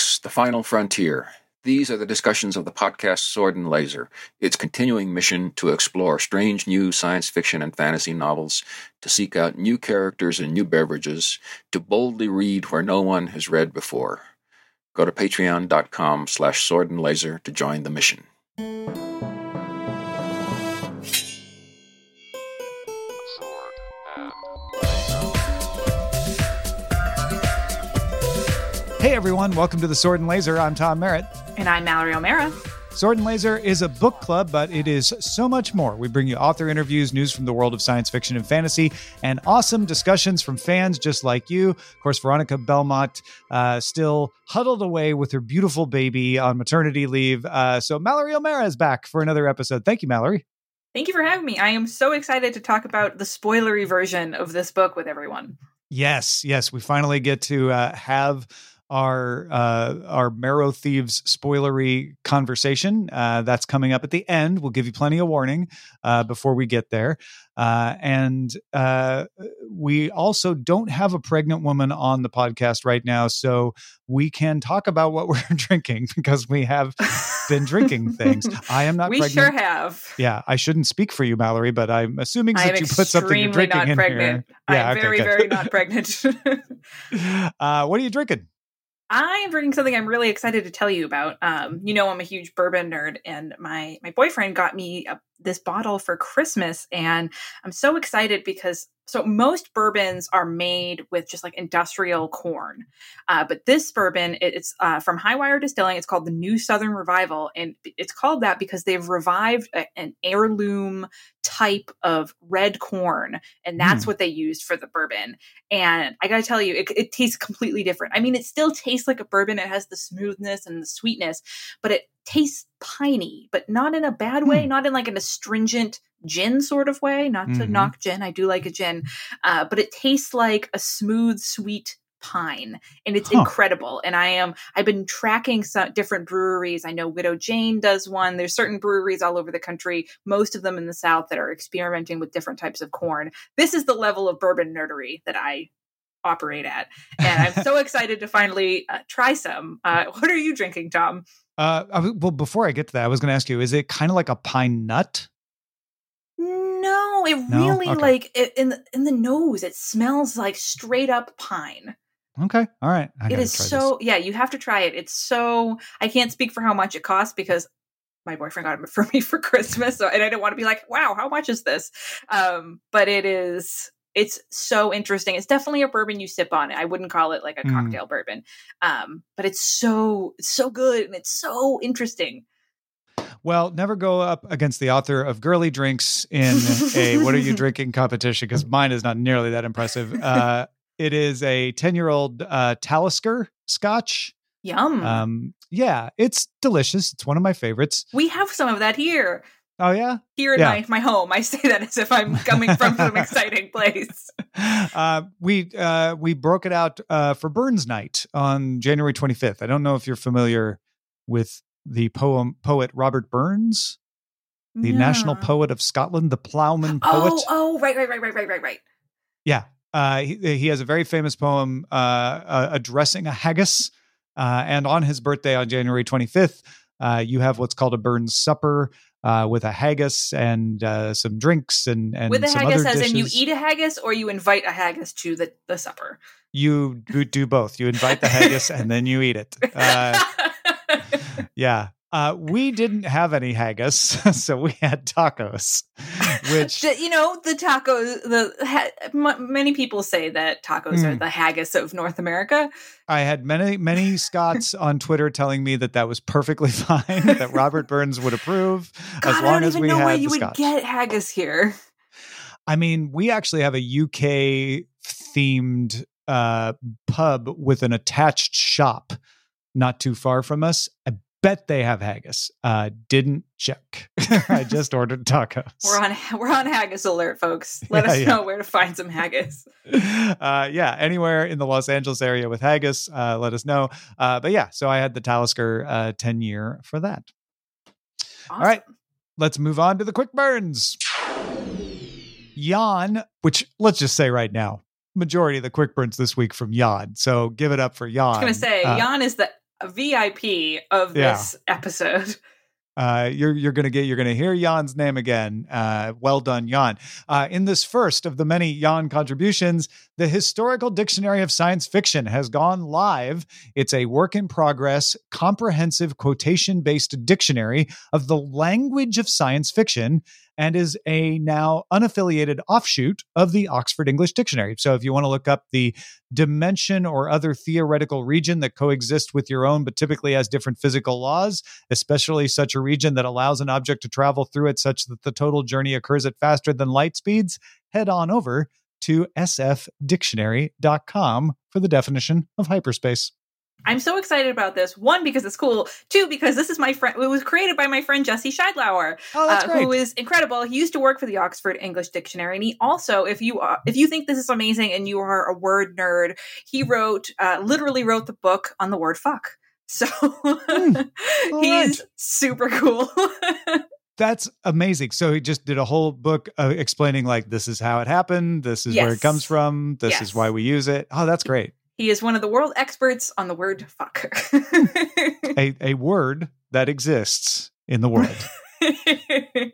[0.00, 1.28] books, The Final Frontier.
[1.62, 4.08] These are the discussions of the podcast Sword and Laser,
[4.40, 8.64] its continuing mission to explore strange new science fiction and fantasy novels,
[9.02, 11.38] to seek out new characters and new beverages,
[11.70, 14.22] to boldly read where no one has read before.
[14.94, 18.24] Go to patreon.com slash sword and laser to join the mission.
[29.00, 30.58] Hey everyone, welcome to the Sword and Laser.
[30.58, 31.24] I'm Tom Merritt.
[31.56, 32.52] And I'm Mallory O'Meara.
[32.90, 35.96] Sword and Laser is a book club, but it is so much more.
[35.96, 39.40] We bring you author interviews, news from the world of science fiction and fantasy, and
[39.46, 41.70] awesome discussions from fans just like you.
[41.70, 47.46] Of course, Veronica Belmont uh, still huddled away with her beautiful baby on maternity leave.
[47.46, 49.86] Uh, so Mallory O'Meara is back for another episode.
[49.86, 50.44] Thank you, Mallory.
[50.94, 51.56] Thank you for having me.
[51.56, 55.56] I am so excited to talk about the spoilery version of this book with everyone.
[55.88, 58.46] Yes, yes, we finally get to uh, have
[58.90, 63.08] our uh, our Marrow Thieves spoilery conversation.
[63.12, 64.58] Uh, that's coming up at the end.
[64.58, 65.68] We'll give you plenty of warning
[66.02, 67.16] uh, before we get there.
[67.56, 69.26] Uh, and uh,
[69.70, 73.74] we also don't have a pregnant woman on the podcast right now, so
[74.08, 76.94] we can talk about what we're drinking because we have
[77.48, 78.46] been drinking things.
[78.70, 79.10] I am not.
[79.10, 79.52] We pregnant.
[79.52, 80.04] sure have.
[80.18, 83.38] Yeah, I shouldn't speak for you, Mallory, but I'm assuming I that you put something
[83.38, 84.44] you're drinking not in pregnant.
[84.48, 84.56] here.
[84.70, 85.24] Yeah, I'm okay, very, good.
[85.24, 86.24] very not pregnant.
[87.60, 88.46] uh, what are you drinking?
[89.12, 91.36] I am drinking something I'm really excited to tell you about.
[91.42, 95.20] Um, you know, I'm a huge bourbon nerd, and my my boyfriend got me a,
[95.40, 97.32] this bottle for Christmas, and
[97.64, 102.84] I'm so excited because so most bourbons are made with just like industrial corn,
[103.26, 105.96] uh, but this bourbon it, it's uh, from Highwire Distilling.
[105.96, 110.14] It's called the New Southern Revival, and it's called that because they've revived a, an
[110.22, 111.08] heirloom
[111.42, 114.08] type of red corn, and that's Hmm.
[114.08, 115.36] what they used for the bourbon.
[115.70, 118.12] And I gotta tell you, it, it tastes completely different.
[118.16, 119.58] I mean, it still tastes like a bourbon.
[119.58, 121.42] It has the smoothness and the sweetness,
[121.82, 124.68] but it tastes piney, but not in a bad way, Hmm.
[124.68, 127.28] not in like an astringent gin sort of way.
[127.28, 127.70] Not to Mhm.
[127.70, 129.04] knock gin, I do like a gin,
[129.44, 133.40] uh, but it tastes like a smooth, sweet pine and it's Huh.
[133.40, 138.08] incredible and i am i've been tracking some different breweries i know widow jane does
[138.08, 141.38] one there's certain breweries all over the country most of them in the south that
[141.38, 145.36] are experimenting with different types of corn this is the level of bourbon nerdery that
[145.36, 145.68] i
[146.24, 146.88] operate at
[147.22, 151.24] and i'm so excited to finally uh, try some uh, what are you drinking tom
[151.58, 153.72] Uh, I well, before I get to that, I was going to ask you: Is
[153.74, 155.28] it kind of like a pine nut?
[156.38, 157.72] no it No?
[157.76, 158.00] really Okay.
[158.00, 161.94] like it, in the, in the nose it smells like straight up pine
[162.42, 163.10] Okay, all right.
[163.20, 166.52] I it gotta so yeah you have to try it it's so i can't speak
[166.52, 167.68] for how much it costs because
[168.26, 170.64] my boyfriend got it for me for christmas so and i didn't want to be
[170.64, 171.90] like wow how much is this
[172.30, 176.84] um but it is it's so interesting it's definitely a bourbon you sip on i
[176.84, 177.72] wouldn't call it like a Mm.
[177.72, 178.42] cocktail bourbon
[178.82, 182.44] um but it's so it's so good and it's so interesting.
[183.42, 186.56] Well, never go up against the author of Girly Drinks in
[186.94, 190.12] a "What are you drinking?" competition because mine is not nearly that impressive.
[190.22, 190.66] Uh,
[191.00, 194.34] it is a ten-year-old uh, Talisker Scotch.
[194.62, 197.12] yum Um, yeah, it's delicious.
[197.12, 198.04] It's one of my favorites.
[198.12, 199.42] we have some of that here
[199.82, 200.68] Oh yeah, here in Yeah.
[200.72, 205.22] my, my home i say that as if i'm coming from some exciting place uh,
[205.40, 209.62] we uh, we broke it out uh, for Burns Night on January 25th.
[209.62, 210.80] I don't know if you're familiar
[211.26, 213.98] with the poem poet Robert Burns,
[214.74, 217.32] the national poet of Scotland, the ploughman poet.
[217.32, 218.80] Oh, oh, right, right, right, right, right, right, right.
[219.46, 223.90] Yeah, uh, he, he has a very famous poem uh, uh, addressing a haggis,
[224.36, 226.62] uh, and on his birthday on January 25th,
[227.00, 228.90] uh, you have what's called a Burns supper.
[229.22, 233.00] Uh, with a haggis and uh, some drinks and and With a some haggis, other
[233.00, 236.18] as in you eat a haggis or you invite a haggis to the, the supper.
[236.54, 237.78] you do, do both.
[237.78, 239.54] You invite the haggis and then you eat it.
[239.74, 240.18] Uh,
[241.54, 241.88] yeah.
[242.12, 243.94] Uh, we didn't have any haggis,
[244.42, 245.84] so we had tacos,
[246.52, 251.18] which you know, the tacos, the ha- m- many people say that tacos are Mm.
[251.18, 252.70] the haggis of North America.
[253.08, 257.50] I had many, many Scots on Twitter telling me that that was perfectly fine, that
[257.52, 260.16] Robert Burns would approve God, as I long don't as even we know had where
[260.16, 261.74] the you would get haggis here.
[262.66, 264.84] I mean, we actually have a UK
[265.34, 266.74] themed uh,
[267.06, 269.12] pub with an attached shop
[269.74, 270.88] not too far from us.
[271.06, 272.50] I bet they have haggis.
[272.62, 274.10] Uh, didn't check.
[274.48, 275.70] I just ordered tacos.
[275.84, 277.82] We're on we're on haggis alert, folks.
[277.90, 278.26] Let Yeah, us yeah.
[278.26, 279.66] know where to find some haggis.
[279.92, 283.88] uh, yeah, anywhere in the Los Angeles area with haggis, uh, let us know.
[284.18, 287.24] Uh, but yeah, so I had the Talisker uh, 10 year for that.
[288.48, 288.62] Awesome.
[288.62, 288.82] All right,
[289.38, 290.96] let's move on to the quick burns.
[292.56, 294.82] Jan, which let's just say right now,
[295.14, 297.14] majority of the quick burns this week from Jan.
[297.16, 298.22] So give it up for Jan.
[298.24, 299.50] I was gonna say, Uh, Jan is the
[299.86, 301.32] VIP of Yeah.
[301.32, 302.36] this episode.
[302.96, 305.64] Uh, you're you're gonna get you're gonna hear Jan's name again.
[305.70, 306.98] Uh, well done, Jan.
[307.28, 309.88] Uh, in this first of the many Jan contributions,
[310.18, 313.46] the Historical Dictionary of Science Fiction has gone live.
[313.74, 320.22] It's a work in progress, comprehensive quotation based dictionary of the language of science fiction,
[320.60, 324.74] and is a now unaffiliated offshoot of the Oxford English Dictionary.
[324.78, 325.96] So if you want to look up the
[326.34, 331.18] dimension or other theoretical region that coexist with your own, but typically has different physical
[331.18, 335.22] laws, especially such a region that allows an object to travel through it such that
[335.22, 337.58] the total journey occurs at faster than light speeds,
[337.88, 338.68] head on over
[339.00, 343.32] to sfdictionary.com for the definition of hyperspace.
[343.86, 344.96] I'm so excited about this.
[344.96, 345.88] One, because it's cool.
[346.08, 347.16] Two, because this is my friend.
[347.20, 350.62] It was created by my friend Jesse Sheidlower, Oh, uh, who is incredible.
[350.62, 353.80] He used to work for the Oxford English Dictionary, and he also, if you are,
[353.86, 357.60] if you think this is amazing and you are a word nerd, he wrote, uh,
[357.62, 359.50] literally wrote the book on the word fuck.
[359.92, 360.60] So all
[361.60, 362.00] he's right.
[362.14, 363.10] super cool.
[364.20, 365.10] That's amazing.
[365.10, 368.62] So he just did a whole book uh, explaining like this is how it happened,
[368.62, 371.08] this is where it comes from, this is why we use it.
[371.10, 371.72] Oh, that's great.
[372.00, 374.24] He is one of the world experts on the word fuck.
[375.58, 378.34] A a word that exists in the world.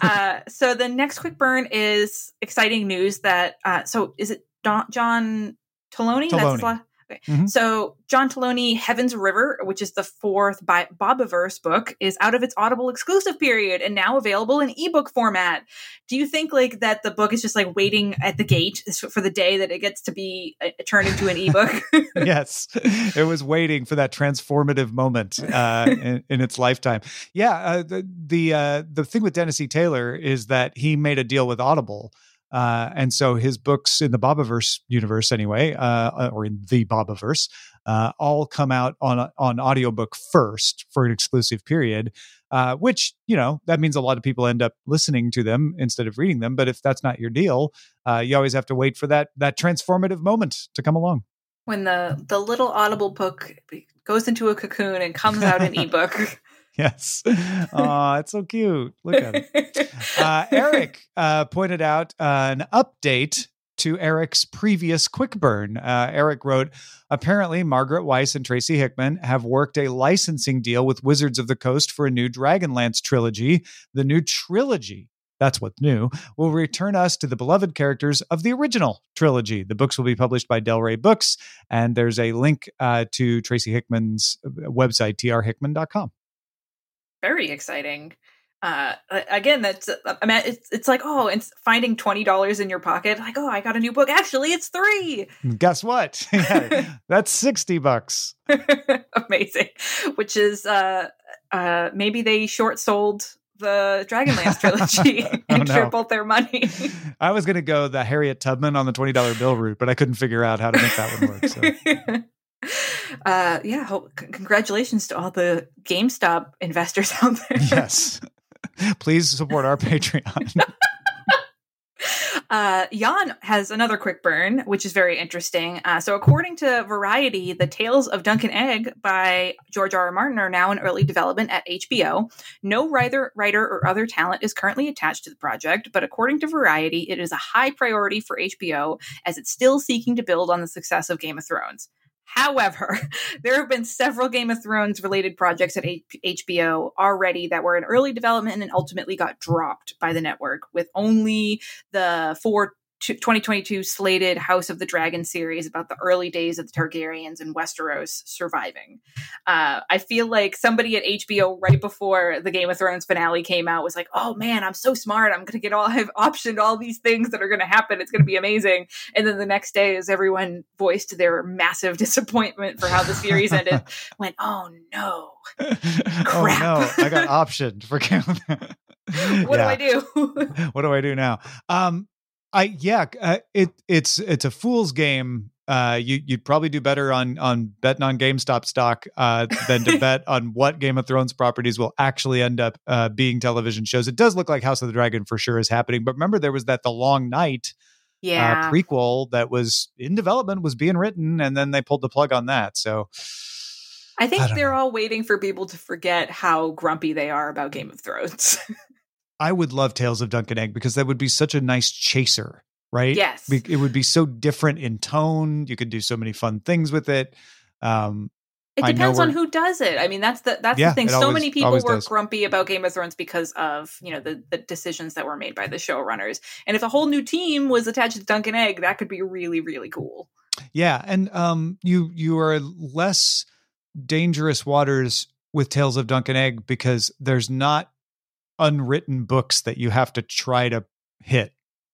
[0.00, 4.86] uh, so the next quick burn is exciting news that uh, so is it Don,
[4.90, 5.58] John
[5.92, 6.30] Taloni?
[6.30, 6.80] That's la-
[7.10, 7.20] okay.
[7.26, 7.48] Mhm.
[7.48, 12.42] So John Taloni, Heaven's River, which is the fourth by Bobiverse book, is out of
[12.42, 15.64] its Audible exclusive period and now available in ebook format.
[16.08, 19.20] Do you think like that the book is just like waiting at the gate for
[19.20, 21.82] the day that it gets to be uh, turned into an ebook?
[22.16, 22.68] yes,
[23.16, 27.00] it was waiting for that transformative moment uh, in, in its lifetime.
[27.32, 29.68] Yeah, uh, the the uh, the thing with Dennis E.
[29.68, 32.12] Taylor is that he made a deal with Audible.
[32.52, 37.48] Uh, and so his books in the Bobiverse universe, anyway, uh, or in the Bobiverse,
[37.86, 42.12] uh, all come out on on audiobook first for an exclusive period.
[42.52, 45.72] Uh, which you know that means a lot of people end up listening to them
[45.78, 46.56] instead of reading them.
[46.56, 47.72] But if that's not your deal,
[48.06, 51.22] uh, you always have to wait for that that transformative moment to come along.
[51.66, 53.54] when the the little Audible book
[54.04, 56.40] goes into a cocoon and comes out in ebook.
[56.78, 57.22] Yes.
[57.72, 58.94] Oh, it's so cute.
[59.04, 59.92] Look at it.
[60.18, 65.76] Uh, Eric uh, pointed out uh, an update to Eric's previous quick burn.
[65.76, 66.70] Uh, Eric wrote
[67.10, 71.56] Apparently, Margaret Weis and Tracy Hickman have worked a licensing deal with Wizards of the
[71.56, 73.64] Coast for a new Dragonlance trilogy.
[73.92, 75.08] The new trilogy.
[75.38, 76.10] That's what's new.
[76.36, 79.64] Will return us to the beloved characters of the original trilogy.
[79.64, 81.38] The books will be published by Del Rey Books,
[81.70, 86.12] and there's a link uh, to Tracy Hickman's uh, website, trhickman.com.
[87.22, 88.14] Very exciting.
[88.62, 88.94] Uh,
[89.30, 93.18] again, that's I mean, it's it's like oh, it's finding twenty dollars in your pocket.
[93.18, 94.10] Like oh, I got a new book.
[94.10, 95.28] Actually, it's three.
[95.56, 96.26] Guess what?
[97.08, 98.34] That's 60 bucks.
[99.28, 99.68] Amazing.
[100.16, 101.08] Which is uh
[101.52, 103.24] uh maybe they short sold
[103.58, 105.74] the Dragonlance trilogy Oh, and no.
[105.74, 106.68] tripled their money.
[107.20, 109.94] I was going to go the Harriet Tubman on the $20 bill route, but I
[109.94, 111.46] couldn't figure out how to make that one work.
[111.46, 112.22] So,
[113.26, 118.20] uh yeah hope, c- congratulations to all the gamestop investors out there yes.
[118.98, 120.54] Please support our Patreon.
[122.50, 127.52] uh jan has another quick burn which is very interesting uh, so according to variety
[127.52, 130.06] the tales of dunk and egg by george r.
[130.06, 132.30] r martin are now in early development at hbo
[132.62, 136.46] no writer writer or other talent is currently attached to the project but according to
[136.46, 140.62] variety it is a high priority for hbo as it's still seeking to build on
[140.62, 141.90] the success of game of thrones
[142.34, 142.98] However,
[143.42, 147.76] there have been several Game of Thrones related projects at H- HBO already that were
[147.76, 151.60] in early development and ultimately got dropped by the network, with only
[151.92, 156.72] the four 2022 slated House of the Dragon series about the early days of the
[156.72, 159.00] Targaryens and Westeros surviving.
[159.46, 163.68] Uh, I feel like somebody at HBO right before the Game of Thrones finale came
[163.68, 165.32] out was like, "Oh man, I'm so smart!
[165.32, 168.00] I'm gonna get all I've optioned all these things that are gonna happen.
[168.00, 172.80] It's gonna be amazing." And then the next day, as everyone voiced their massive disappointment
[172.80, 173.82] for how the series ended,
[174.18, 176.60] went, "Oh no, oh, Crap.
[176.60, 177.04] no.
[177.04, 177.98] I got optioned for
[179.46, 181.38] what do I do?" what do I do now?
[181.68, 182.06] Um,
[182.52, 185.50] I yeah, uh, it it's it's a fool's game.
[185.68, 189.98] Uh, you you'd probably do better on on betting on GameStop stock uh, than to
[189.98, 194.08] bet on what Game of Thrones properties will actually end up uh, being television shows.
[194.08, 196.52] It does look like House of the Dragon for sure is happening, but remember there
[196.52, 197.72] was that The Long Night
[198.20, 202.08] yeah, uh, prequel that was in development, was being written, and then they pulled the
[202.08, 202.76] plug on that.
[202.76, 203.08] So
[204.18, 207.72] I think I they're all waiting for people to forget how grumpy they are about
[207.72, 208.58] Game of Thrones.
[209.40, 211.90] I would love Tales of Dunk and Egg because that would be such a nice
[211.90, 213.16] chaser, right?
[213.16, 215.66] yes, It would be so different in tone.
[215.66, 217.34] You could do so many fun things with it.
[217.80, 218.30] Um,
[218.76, 219.98] It depends on who does it.
[219.98, 221.08] I mean, that's the that's Yeah, the thing.
[221.08, 222.06] So always- many people were does.
[222.06, 225.54] grumpy about Game of Thrones because of you know the the decisions that were made
[225.54, 226.40] by the showrunners.
[226.66, 229.22] And if a whole new team was attached to Dunk and Egg, that could be
[229.22, 230.28] really really cool.
[230.72, 233.44] Yeah, and um, you you are less
[234.06, 237.90] dangerous waters with Tales of Dunk and Egg because there's not
[238.60, 240.84] unwritten books that you have to try to
[241.24, 241.52] hit,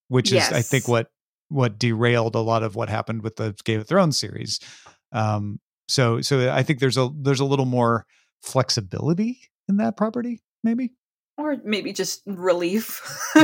[0.08, 1.08] which is I think what
[1.48, 4.60] what derailed a lot of what happened with the Game of Thrones series.
[5.12, 8.04] Um, so so I think there's a there's a little more
[8.42, 10.92] flexibility in that property, maybe.
[11.38, 13.02] Or maybe just relief.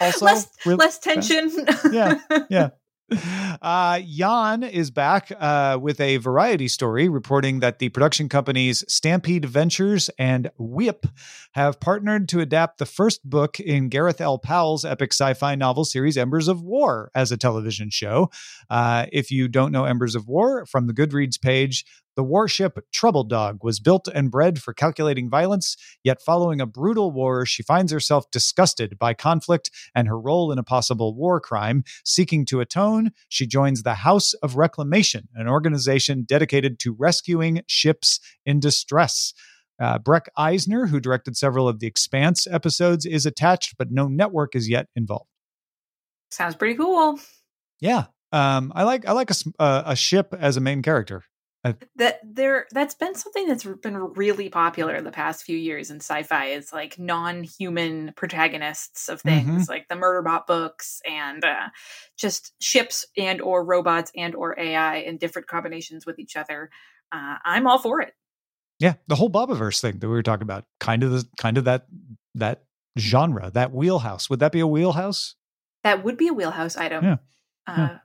[0.00, 1.50] Also, less, real- less tension.
[1.92, 2.20] Yeah,
[2.50, 2.70] yeah.
[3.10, 9.46] Uh, Jan is back uh, with a variety story reporting that the production companies Stampede
[9.46, 11.06] Ventures and Whip
[11.52, 14.38] have partnered to adapt the first book in Gareth L.
[14.38, 18.30] Powell's epic sci fi novel series Embers of War as a television show.
[18.68, 21.84] Uh, if you don't know Embers of War, from the Goodreads page,
[22.18, 27.12] the warship Trouble Dog was built and bred for calculating violence, yet following a brutal
[27.12, 31.84] war, she finds herself disgusted by conflict and her role in a possible war crime.
[32.04, 38.18] Seeking to atone, she joins the House of Reclamation, an organization dedicated to rescuing ships
[38.44, 39.32] in distress.
[39.80, 44.56] Uh, Breck Eisner, who directed several of the Expanse episodes, is attached, but no network
[44.56, 45.30] is yet involved.
[46.32, 47.20] Sounds pretty cool.
[47.78, 51.22] Yeah, um, I like I like a, uh, a ship as a main character.
[51.96, 55.96] That there that's been something that's been really popular in the past few years in
[55.96, 61.68] sci-fi is like non-human protagonists of things like the murderbot books and uh,
[62.16, 66.70] just ships and or robots and or ai in different combinations with each other
[67.12, 68.12] uh, i'm all for it
[68.80, 71.64] Yeah, the whole Bobiverse thing that we were talking about, kind of the kind of
[71.64, 71.86] that
[72.34, 72.64] that
[72.98, 74.30] genre, that wheelhouse.
[74.30, 75.34] Would that be a wheelhouse?
[75.84, 77.16] that would be a wheelhouse item Yeah.
[77.66, 77.98] Uh, Yeah.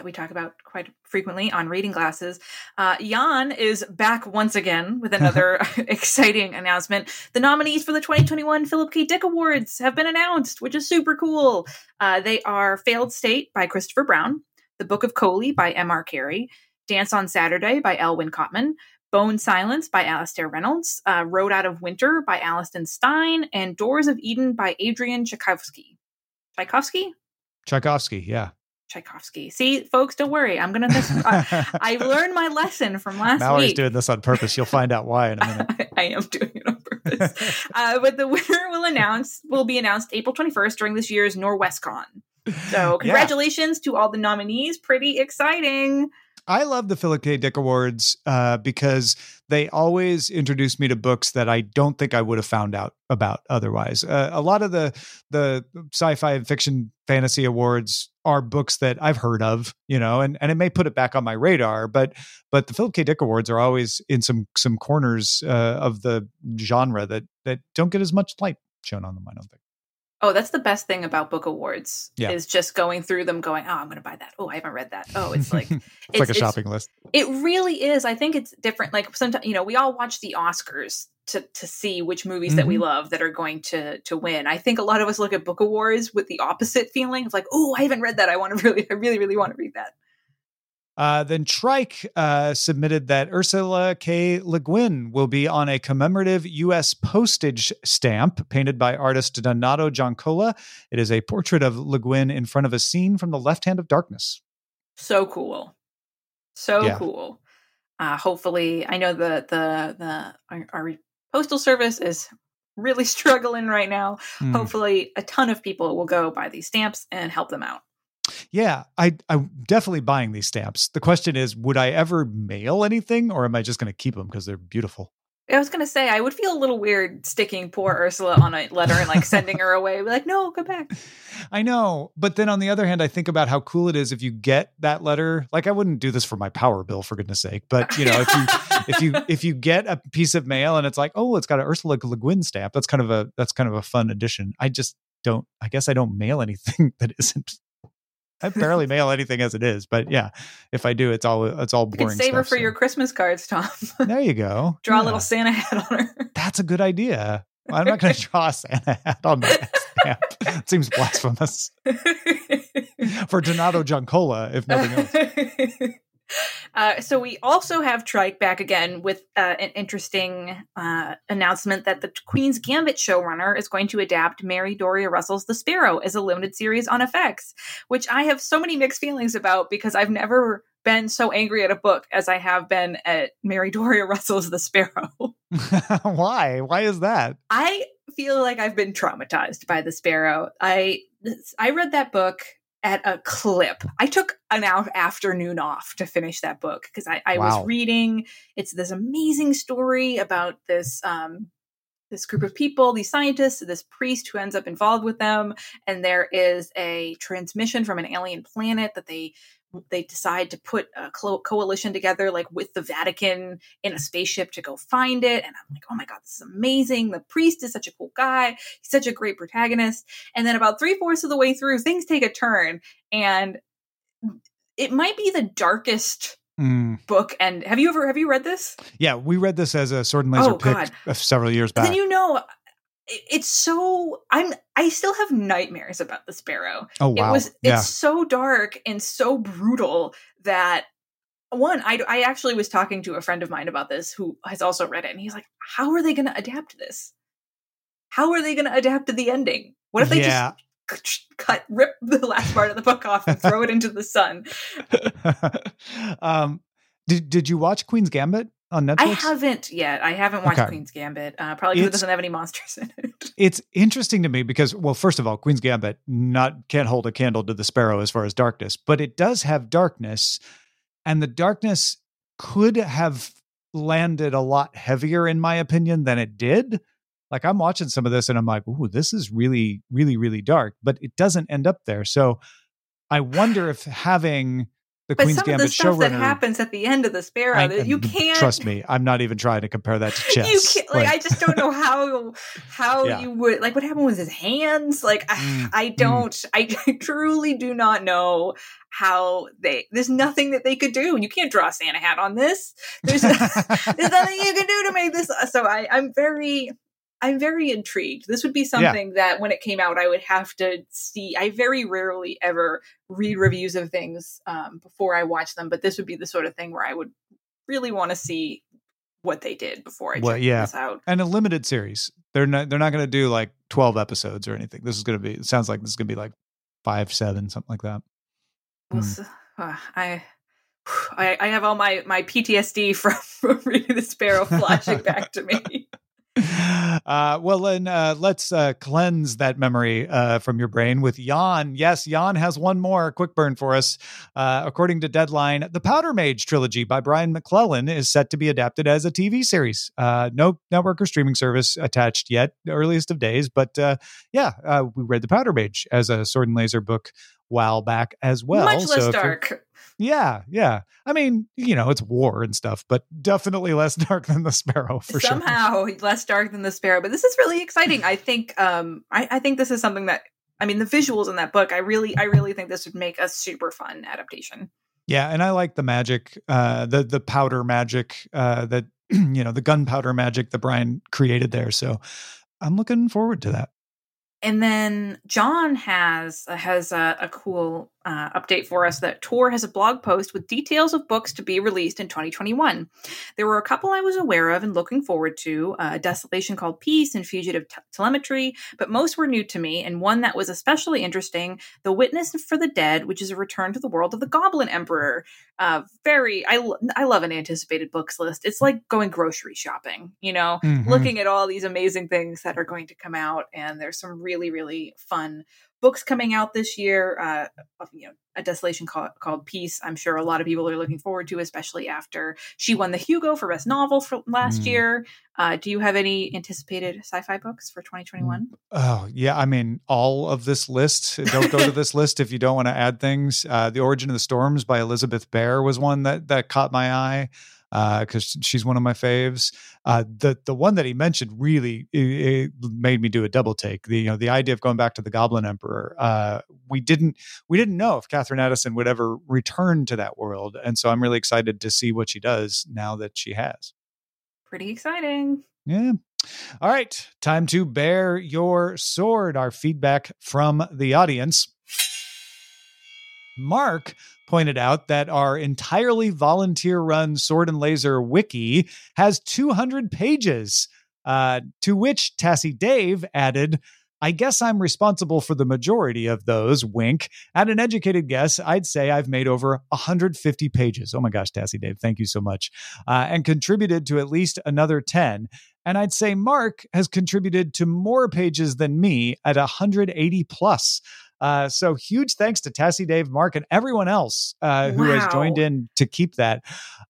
[0.00, 2.40] That we talk about quite frequently on reading glasses.
[2.78, 7.10] Uh, Jan is back once again with another exciting announcement.
[7.34, 9.04] The nominees for the 2021 Philip K.
[9.04, 11.66] Dick Awards have been announced, which is super cool.
[12.00, 14.42] Uh, they are Failed State by Christopher Brown,
[14.78, 16.02] The Book of Koli by M.R.
[16.02, 16.48] Carey,
[16.88, 18.76] Dance on Saturday by Elwin Cotman,
[19.12, 24.06] Bone Silence by Alastair Reynolds, uh, Road Out of Winter by Alison Stine, and Doors
[24.06, 25.98] of Eden by Adrian Tchaikovsky.
[26.56, 27.12] Tchaikovsky?
[27.66, 28.52] Tchaikovsky, yeah.
[28.90, 29.50] Tchaikovsky.
[29.50, 30.58] See, folks, don't worry.
[30.58, 30.88] I'm gonna.
[30.88, 33.76] Miss- I, I learned my lesson from last Mallory's week.
[33.76, 34.56] doing this on purpose.
[34.56, 35.88] You'll find out why in a minute.
[35.96, 37.66] I am doing it on purpose.
[37.74, 42.04] uh, but the winner will announce will be announced April 21st during this year's Norwescon.
[42.70, 44.76] So congratulations to all the nominees.
[44.78, 46.10] Pretty exciting.
[46.50, 47.36] I love the Philip K.
[47.36, 49.14] Dick Awards uh, because
[49.48, 52.94] they always introduce me to books that I don't think I would have found out
[53.08, 54.02] about otherwise.
[54.02, 54.92] Uh, a lot of the
[55.30, 60.36] the sci-fi and fiction fantasy awards are books that I've heard of, you know, and,
[60.40, 62.14] and it may put it back on my radar, but
[62.50, 63.04] but the Philip K.
[63.04, 66.28] Dick Awards are always in some some corners uh, of the
[66.58, 69.24] genre that that don't get as much light shown on them.
[69.28, 69.62] I don't think.
[70.22, 72.30] Oh, that's the best thing about book awards Yeah.
[72.30, 74.34] is just going through them, going, "Oh, I'm going to buy that.
[74.38, 75.08] Oh, I haven't read that.
[75.14, 76.90] Oh, it's like it's, like a shopping list.
[77.12, 78.04] It really is.
[78.04, 78.92] I think it's different.
[78.92, 82.66] Like sometimes, you know, we all watch the Oscars to to see which movies that
[82.66, 82.82] we Mm-hmm.
[82.82, 84.46] love that are going to to win.
[84.46, 87.32] I think a lot of us look at book awards with the opposite feeling of
[87.32, 88.28] like, oh, I haven't read that.
[88.28, 89.94] I want to really, I really, really want to read that.
[90.96, 94.38] Uh, then Trike uh, submitted that Ursula K.
[94.42, 96.92] Le Guin will be on a commemorative U.S.
[96.94, 100.54] postage stamp painted by artist Donato Giancola.
[100.90, 103.64] It is a portrait of Le Guin in front of a scene from The Left
[103.64, 104.42] Hand of Darkness.
[104.96, 105.74] So cool,
[106.54, 106.98] so Yeah.
[106.98, 107.40] cool.
[107.98, 110.94] Uh, hopefully, I know the the the our, our
[111.32, 112.28] postal service is
[112.76, 114.18] really struggling right now.
[114.38, 114.52] Hmm.
[114.52, 117.80] Hopefully, a ton of people will go buy these stamps and help them out.
[118.50, 120.88] Yeah, I, I'm definitely buying these stamps.
[120.88, 124.14] The question is, would I ever mail anything, or am I just going to keep
[124.14, 125.12] them because they're beautiful?
[125.52, 128.68] I was gonna say I would feel a little weird sticking poor Ursula on a
[128.68, 130.00] letter and like sending her away.
[130.02, 130.92] Be like, no, go back.
[131.52, 134.12] I know, but then on the other hand, I think about how cool it is
[134.12, 135.46] if you get that letter.
[135.52, 137.64] Like, I wouldn't do this for my power bill, for goodness sake.
[137.68, 138.44] But you know, if you
[138.88, 141.58] if you if you get a piece of mail and it's like, oh, it's got
[141.58, 144.52] an Ursula Le Guin stamp, that's kind of a that's kind of a fun addition.
[144.60, 145.46] I just don't.
[145.60, 147.58] I guess I don't mail anything that isn't.
[148.42, 150.30] I barely mail anything as it is, but yeah,
[150.72, 152.00] if I do, it's all it's all boring.
[152.00, 152.60] You could save her for so.
[152.62, 153.66] your Christmas cards, Tom.
[153.98, 154.78] There you go.
[154.82, 156.30] Draw a little Santa hat on her.
[156.34, 157.44] That's a good idea.
[157.72, 160.20] I'm not going to draw a Santa hat on my stamp.
[160.40, 161.70] It seems blasphemous
[163.28, 165.94] for Donato Giancola, if nothing else.
[166.74, 172.00] Uh, so we also have Trike back again with uh, an interesting uh, announcement that
[172.00, 176.20] the Queen's Gambit showrunner is going to adapt Mary Doria Russell's The Sparrow as a
[176.20, 177.52] limited series on FX,
[177.88, 181.70] which I have so many mixed feelings about because I've never been so angry at
[181.70, 185.10] a book as I have been at Mary Doria Russell's The Sparrow.
[186.02, 186.60] Why?
[186.60, 187.36] Why is that?
[187.50, 187.84] I
[188.16, 190.50] feel like I've been traumatized by The Sparrow.
[190.60, 191.00] I
[191.58, 192.40] I read that book
[192.82, 193.84] at a clip.
[193.98, 197.58] I took an afternoon off to finish that book because I, I wow.
[197.58, 198.26] was reading.
[198.56, 201.48] It's this amazing story about this um,
[202.10, 205.54] this group of people, these scientists, this priest who ends up involved with them,
[205.86, 209.34] and there is a transmission from an alien planet that they
[209.90, 214.62] they decide to put a coalition together like with the vatican in a spaceship to
[214.62, 217.10] go find it and i'm like oh my god this is amazing.
[217.10, 218.50] The priest is such a cool guy.
[218.50, 220.06] He's such a great protagonist.
[220.34, 222.80] And then about three-fourths of the way through things take a turn
[223.12, 223.58] and
[224.76, 227.04] it might be the darkest mm.
[227.06, 228.76] book and have you ever have you read this?
[228.98, 231.16] Yeah we read this as a sword and laser oh, pick God.
[231.16, 232.42] several years back and then you know
[233.10, 236.86] it's so i'm i still have nightmares about the sparrow.
[237.00, 237.28] Oh wow.
[237.28, 237.78] it was yeah.
[237.78, 240.86] it's so dark and so brutal that
[241.50, 244.62] one I, I actually was talking to a friend of mine about this who has
[244.62, 247.12] also read it and he's like how are they going to adapt this?
[248.08, 249.74] How are they going to adapt to the ending?
[249.92, 250.52] What if they yeah.
[250.88, 254.04] just cut rip the last part of the book off and throw it into the
[254.04, 254.46] sun?
[256.22, 256.60] Um
[257.08, 258.98] did, did you watch queen's gambit on Netflix?
[258.98, 260.02] I haven't yet.
[260.02, 260.68] I haven't watched okay.
[260.68, 261.34] Queen's Gambit.
[261.38, 263.14] Uh, probably because it doesn't have any monsters in it.
[263.36, 267.12] It's interesting to me because, well, first of all, Queen's Gambit not can't hold a
[267.12, 270.40] candle to the Sparrow as far as darkness, but it does have darkness,
[271.06, 271.96] and the darkness
[272.38, 273.32] could have
[273.72, 276.80] landed a lot heavier, in my opinion, than it did.
[277.30, 280.42] Like I'm watching some of this and I'm like, ooh, this is really, really, really
[280.42, 282.04] dark, but it doesn't end up there.
[282.04, 282.40] So
[283.10, 284.66] I wonder if having
[285.10, 287.20] the but Queen's some Gambit of the stuff that happens at the end of the
[287.20, 288.84] Sparrow, I, you can't trust me.
[288.88, 290.48] I'm not even trying to compare that to chess.
[290.48, 292.32] you can't, like, like, I just don't know how
[292.68, 293.18] how yeah.
[293.18, 295.02] you would like what happened with his hands.
[295.02, 295.96] Like mm, I, mm.
[295.96, 296.46] don't, mm.
[296.54, 298.54] I truly do not know
[298.90, 299.88] how they.
[299.90, 301.18] There's nothing that they could do.
[301.20, 302.72] You can't draw a Santa hat on this.
[303.02, 305.28] There's there's nothing you can do to make this.
[305.50, 306.70] So I, I'm very
[307.22, 308.26] I'm very intrigued.
[308.26, 309.14] This would be something yeah.
[309.14, 311.36] that when it came out, I would have to see.
[311.38, 315.98] I very rarely ever read reviews of things um, before I watch them, but this
[315.98, 317.10] would be the sort of thing where I would
[317.68, 318.62] really want to see
[319.22, 320.62] what they did before I well, check yeah.
[320.62, 321.02] this out.
[321.06, 322.10] And a limited series.
[322.32, 322.70] They're not.
[322.70, 324.80] They're not going to do like twelve episodes or anything.
[324.84, 325.34] This is going to be.
[325.34, 326.32] It sounds like this is going to be like
[326.84, 328.02] five, seven, something like that.
[328.90, 329.26] Well, mm.
[329.58, 330.22] uh, I.
[331.12, 335.42] I, I have all my, my PTSD from, from reading the Sparrow flashing back to
[335.42, 335.88] me.
[337.06, 341.74] Uh, well, then uh, let's uh, cleanse that memory uh, from your brain with Jan.
[341.74, 343.96] Yes, Jan has one more quick burn for us.
[344.36, 348.48] Uh, according to Deadline, the Powder Mage trilogy by Brian McClellan is set to be
[348.48, 349.90] adapted as a TV series.
[349.96, 353.48] Uh, no network or streaming service attached yet, earliest of days.
[353.48, 353.78] But
[354.32, 357.12] yeah, we read the Powder Mage as a sword and laser book
[357.48, 358.64] while back as well.
[358.64, 359.64] Much less so dark.
[359.98, 360.82] Yeah, yeah.
[361.06, 365.00] I mean, you know, it's war and stuff, but definitely less dark than the Sparrow
[365.00, 365.96] for Somehow sure.
[365.98, 367.00] less dark than the Sparrow.
[367.00, 368.04] But this is really exciting.
[368.04, 370.22] I think um I, I think this is something that
[370.60, 373.18] I mean the visuals in that book, I really I really think this would make
[373.18, 374.70] a super fun adaptation.
[375.06, 379.52] Yeah, and I like the magic, uh the the powder magic, uh that you know,
[379.52, 381.70] the gunpowder magic that Brian created there.
[381.70, 382.00] So
[382.60, 383.70] I'm looking forward to that.
[384.42, 389.64] And then John has has a, a cool uh, update for us that Tor has
[389.64, 392.88] a blog post with details of books to be released in 2021.
[393.36, 396.80] There were a couple I was aware of and looking forward to uh, Desolation Called
[396.80, 400.48] Peace and Fugitive T- Telemetry, but most were new to me, and one that was
[400.48, 404.20] especially interesting The Witness for the Dead, which is a return to the world of
[404.20, 405.24] the Goblin Emperor.
[405.58, 408.46] Uh, very, I, I love an anticipated books list.
[408.46, 410.88] It's like going grocery shopping, you know, mm-hmm.
[410.88, 414.22] looking at all these amazing things that are going to come out, and there's some
[414.22, 415.44] really, really fun
[415.80, 417.18] books coming out this year.
[417.18, 417.48] Uh,
[417.92, 419.80] you know, a desolation called, called Peace.
[419.82, 422.98] I'm sure a lot of people are looking forward to, especially after she won the
[422.98, 424.66] Hugo for best novel for last mm.
[424.66, 425.06] year.
[425.36, 428.48] Uh, do you have any anticipated sci-fi books for 2021?
[428.72, 431.16] Oh yeah, I mean all of this list.
[431.16, 433.46] Don't go to this list if you don't want to add things.
[433.48, 436.92] Uh, the Origin of the Storms by Elizabeth Bear was one that that caught my
[436.92, 437.30] eye
[437.70, 439.54] because uh, she's one of my faves.
[439.84, 443.54] Uh, the the one that he mentioned really it, it made me do a double
[443.54, 443.86] take.
[443.86, 445.94] The you know the idea of going back to the Goblin Emperor.
[445.98, 447.16] Uh, we didn't
[447.48, 451.02] we didn't know if Katherine Addison would ever return to that world, and so I'm
[451.02, 453.72] really excited to see what she does now that she has.
[454.44, 455.44] Pretty exciting.
[455.64, 455.92] Yeah.
[456.60, 459.36] All right, time to bear your sword.
[459.36, 461.48] Our feedback from the audience.
[463.40, 463.94] Mark
[464.26, 470.68] pointed out that our entirely volunteer run Sword and Laser wiki has 200 pages,
[471.04, 473.60] uh, to which Tassie Dave added,
[474.02, 476.64] I guess I'm responsible for the majority of those.
[476.64, 477.10] Wink.
[477.34, 480.94] At an educated guess, I'd say I've made over 150 pages.
[480.94, 482.50] Oh my gosh, Tassie Dave, thank you so much.
[482.88, 485.28] Uh, and contributed to at least another 10.
[485.66, 490.80] And I'd say Mark has contributed to more pages than me at 180 plus.
[491.20, 494.98] Uh, so huge thanks to Tassie, Dave, Mark, and everyone else uh, who wow.
[494.98, 496.42] has joined in to keep that.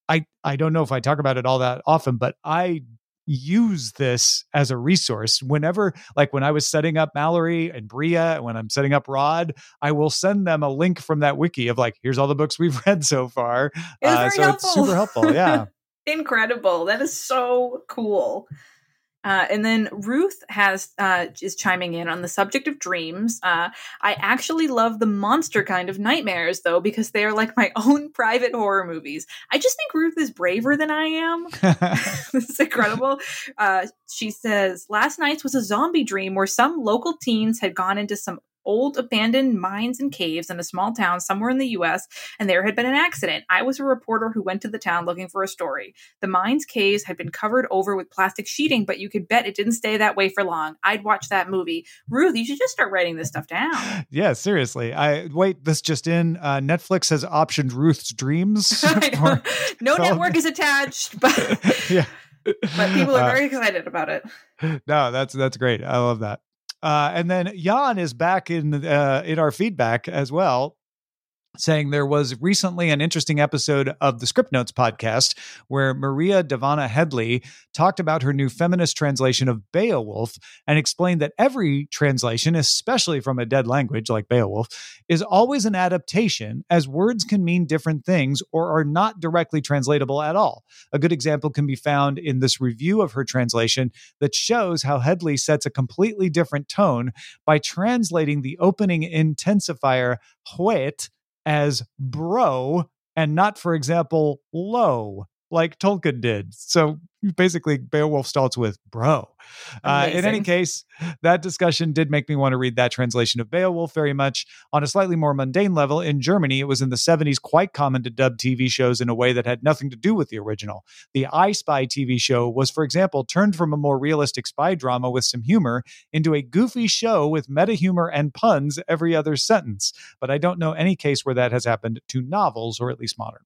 [0.09, 2.83] I I don't know if I talk about it all that often, but I
[3.27, 8.35] use this as a resource whenever like when i was setting up mallory and bria
[8.35, 11.69] and when i'm setting up rod i will send them a link from that wiki
[11.69, 13.71] of like here's all the books we've read so far
[14.03, 14.69] uh, so helpful.
[14.69, 15.67] it's super helpful yeah
[16.07, 18.49] incredible that is so cool
[19.23, 23.39] uh, and then Ruth has uh, is chiming in on the subject of dreams.
[23.43, 23.69] Uh,
[24.01, 28.13] I actually love the monster kind of nightmares though because they are like my own
[28.13, 29.27] private horror movies.
[29.51, 31.47] I just think Ruth is braver than I am.
[32.33, 33.21] this is incredible.
[33.59, 37.99] Uh, she says last night's was a zombie dream where some local teens had gone
[37.99, 42.07] into some old abandoned mines and caves in a small town somewhere in the US,
[42.39, 43.45] and there had been an accident.
[43.51, 45.95] I was a reporter who went to the town looking for a story.
[46.21, 49.55] The mines caves had been covered over with plastic sheeting, but you could bet it
[49.55, 50.77] didn't stay that way for long.
[50.83, 51.87] I'd watch that movie.
[52.09, 53.71] Ruth, you should just start writing this stuff down.
[54.13, 54.93] Yeah, seriously.
[54.93, 56.37] I wait, this just in.
[56.39, 58.85] Uh, Netflix has optioned Ruth's dreams.
[59.81, 61.37] no network is attached, but
[61.91, 62.07] yeah.
[62.45, 64.25] but people are uh, very uh, excited about it.
[64.87, 65.83] No, that's that's great.
[65.83, 66.41] I love that.
[66.83, 70.77] Uh, and then Jan is back in uh, in our feedback as well
[71.57, 75.37] saying there was recently an interesting episode of the Script Notes podcast
[75.67, 77.43] where Maria Dahvana Headley
[77.75, 83.39] talked about her new feminist translation of Beowulf and explained that every translation, especially from
[83.39, 84.69] a dead language like Beowulf,
[85.09, 90.23] is always an adaptation as words can mean different things or are not directly translatable
[90.23, 90.65] at all.
[90.93, 95.01] A good example can be found in this review of her translation that shows how
[95.01, 97.13] Headley sets a completely different tone
[97.45, 100.17] by translating the opening intensifier
[100.57, 101.09] Hwæt
[101.47, 106.55] as bro and not, for example, lo, like Tolkien did.
[106.55, 107.01] So
[107.37, 109.29] basically, Beowulf starts with bro.
[109.83, 110.85] Uh, in any case,
[111.23, 114.47] that discussion did make me want to read that translation of Beowulf very much.
[114.73, 118.03] On a slightly more mundane level, in Germany, it was in the 70s quite common
[118.05, 120.85] to dub TV shows in a way that had nothing to do with the original.
[121.13, 125.11] The I Spy TV show was, for example, turned from a more realistic spy drama
[125.11, 125.83] with some humor
[126.13, 129.93] into a goofy show with meta humor and puns every other sentence.
[130.21, 133.19] But I don't know any case where that has happened to novels or at least
[133.19, 133.43] modern.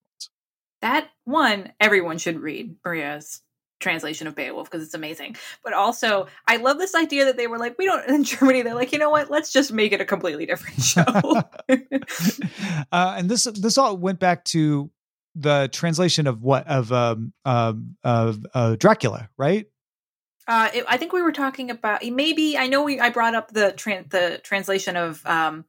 [0.85, 3.41] That one, everyone should read Maria's
[3.81, 5.35] translation of Beowulf because it's amazing.
[5.65, 8.61] But also, I love this idea that they were like, we don't in Germany.
[8.61, 9.31] They're like, you know what?
[9.31, 11.03] Let's just make it a completely different show.
[12.93, 14.91] uh, and this this all went back to
[15.35, 19.65] the translation of what of um, um of uh, Dracula, right?
[20.47, 23.53] Uh, it, I think we were talking about maybe I know we I brought up
[23.53, 25.65] the tran- the translation of um,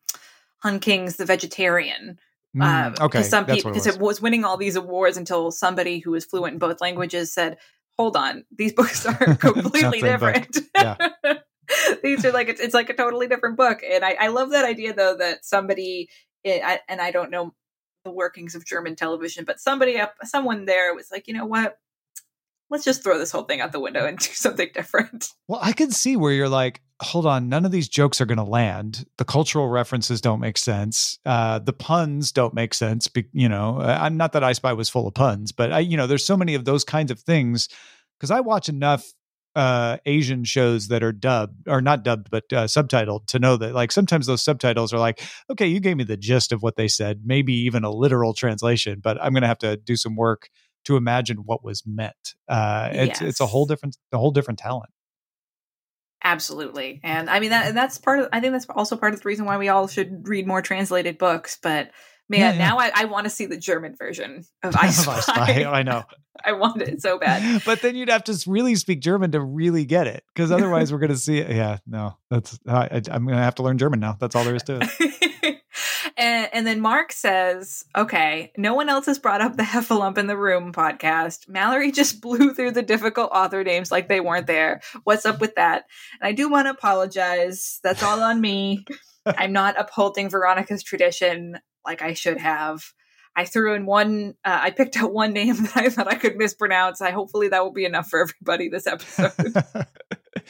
[0.58, 2.20] Han Kang's The Vegetarian,
[2.56, 6.00] Mm, uh, okay, some people because it, it, was winning all these awards until somebody
[6.00, 7.58] who was fluent in both languages said,
[7.98, 10.58] hold on, these books are completely different.
[12.04, 14.66] these are like it's, it's like a totally different book, and I, I love that
[14.66, 16.10] idea though that somebody
[16.46, 17.54] it, I, and I don't know
[18.06, 21.78] the workings of German television, but somebody up, someone there was like, you know what,
[22.70, 25.30] let's just throw this whole thing out the window and do something different.
[25.48, 28.38] Well, I can see where you're like, hold on, none of these jokes are going
[28.38, 29.06] to land.
[29.18, 31.20] The cultural references don't make sense.
[31.26, 33.08] Uh, the puns don't make sense.
[33.08, 35.98] Be, you know, I'm not that I Spy was full of puns, but I, you
[35.98, 37.68] know, there's so many of those kinds of things
[38.18, 39.06] because I watch enough
[39.56, 43.74] uh, Asian shows that are dubbed or not dubbed, but uh, subtitled to know that
[43.74, 46.88] like sometimes those subtitles are like, okay, you gave me the gist of what they
[46.88, 50.50] said, maybe even a literal translation, but I'm going to have to do some work
[50.86, 52.36] to imagine what was meant.
[52.48, 53.30] Uh, it's yes.
[53.30, 54.90] it's a whole different a whole different talent.
[56.26, 58.30] Absolutely, and I mean that that's part of.
[58.34, 61.20] I think that's also part of the reason why we all should read more translated
[61.20, 61.60] books.
[61.62, 61.92] But
[62.28, 62.58] man, yeah, yeah.
[62.58, 65.20] now I, I want to see the German version of I Spy.
[65.20, 65.64] Spy.
[65.66, 66.04] I know.
[66.44, 67.62] I want it so bad.
[67.66, 71.00] But then you'd have to really speak German to really get it, because otherwise we're
[71.00, 71.56] going to see it.
[71.56, 74.18] Yeah, no, that's I, I'm going to have to learn German now.
[74.20, 75.35] That's all there is to it.
[76.18, 80.28] And, and, then Mark says, okay, no one else has brought up the Heffalump in
[80.28, 81.50] the Room podcast.
[81.50, 84.82] Mallory just blew through the difficult author names like they weren't there.
[85.04, 85.86] What's up with that?
[86.22, 87.80] And I do want to apologize.
[87.84, 88.86] That's all on me.
[89.26, 92.84] I'm not upholding Veronica's tradition like I should have.
[93.36, 96.38] I threw in one, uh, I picked out one name that I thought I could
[96.38, 97.02] mispronounce.
[97.02, 99.34] I hopefully that will be enough for everybody this episode.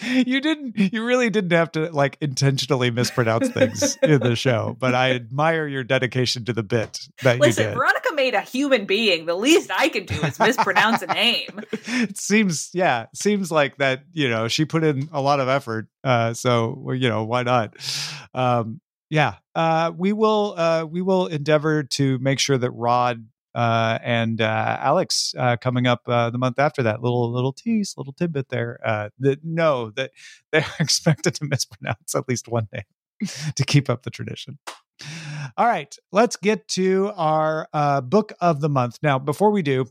[0.26, 4.94] you didn't you really didn't have to like intentionally mispronounce things in the show but
[4.94, 8.86] i admire your dedication to the bit that Listen, you did Veronica made a human
[8.86, 9.26] being.
[9.26, 11.62] The least I can do is mispronounce a name.
[11.72, 15.48] it seems yeah it seems like that you know she put in a lot of
[15.48, 17.76] effort uh so you know why not
[18.34, 18.80] um
[19.10, 23.26] yeah uh we will uh we will endeavor to make sure that rod
[23.56, 27.02] uh, and uh, Alex uh, coming up uh, the month after that.
[27.02, 28.80] Little little tease, little tidbit there.
[28.86, 30.12] Uh, that no, that
[30.52, 32.84] they're expected to mispronounce at least one name
[33.56, 34.60] to keep up the tradition.
[35.58, 39.00] All right, let's get to our uh, book of the month.
[39.02, 39.86] Now, before we do,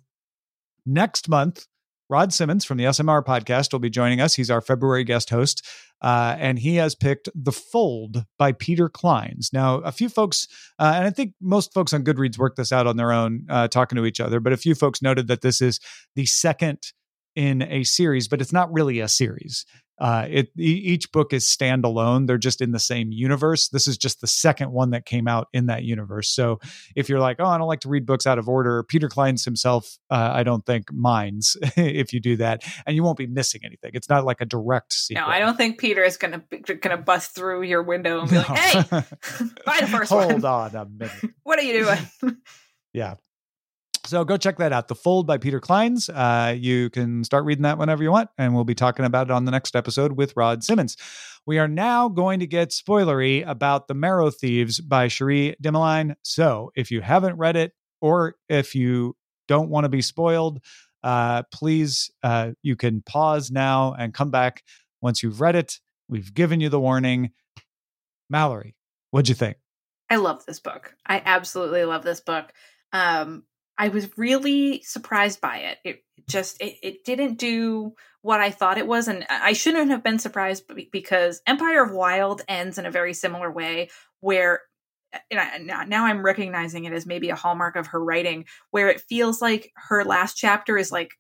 [0.87, 1.67] next month,
[2.15, 4.37] Rod Simmons from the SMR podcast will be joining us.
[4.37, 5.67] He's our February guest host,
[6.01, 9.53] uh, and he has picked The Fold by Peter Clines.
[9.53, 10.47] Now, a few folks,
[10.79, 13.67] uh, and I think most folks on Goodreads work this out on their own, uh,
[13.67, 15.81] talking to each other, but a few folks noted that this is
[16.15, 16.93] the second
[17.35, 19.67] in a series, but it's not really a series.
[19.97, 23.69] Uh, it each book is standalone; they're just in the same universe.
[23.69, 26.29] This is just the second one that came out in that universe.
[26.31, 26.59] So,
[26.97, 29.45] if you're like, "Oh, I don't like to read books out of order," Peter Clines
[29.45, 33.61] himself, uh, I don't think minds if you do that, and you won't be missing
[33.65, 33.93] anything.
[33.95, 35.27] It's not like a direct sequel.
[35.27, 36.43] No, I don't think Peter is gonna
[36.81, 40.75] gonna bust through your window and be like, "Hey, buy the first Hold one." on
[40.75, 41.35] a minute.
[41.45, 42.39] What are you doing?
[42.93, 43.15] Yeah.
[44.07, 44.89] So go check that out.
[44.89, 46.11] The Fold by Peter Clines.
[46.13, 49.31] Uh, you can start reading that whenever you want, and we'll be talking about it
[49.31, 50.99] on the next episode with Rod Simmons.
[51.47, 56.17] We are now going to get spoilery about The Marrow Thieves by Cherie Dimaline.
[56.23, 59.17] So if you haven't read it, or if you
[59.49, 60.61] don't want to be spoiled,
[61.03, 64.63] uh, please, uh, you can pause now and come back
[65.01, 65.81] once you've read it.
[66.09, 67.31] We've given you the warning.
[68.29, 68.75] Mallory,
[69.11, 69.57] what'd you think?
[70.11, 70.95] I love this book.
[71.07, 72.53] I absolutely love this book.
[72.93, 73.45] Um,
[73.77, 75.79] I was really surprised by it.
[75.85, 80.03] It just it, it didn't do what I thought it was, and I shouldn't have
[80.03, 84.61] been surprised because Empire of Wild ends in a very similar way, where
[85.31, 88.89] and I, now now I'm recognizing it as maybe a hallmark of her writing, where
[88.89, 91.13] it feels like her last chapter is like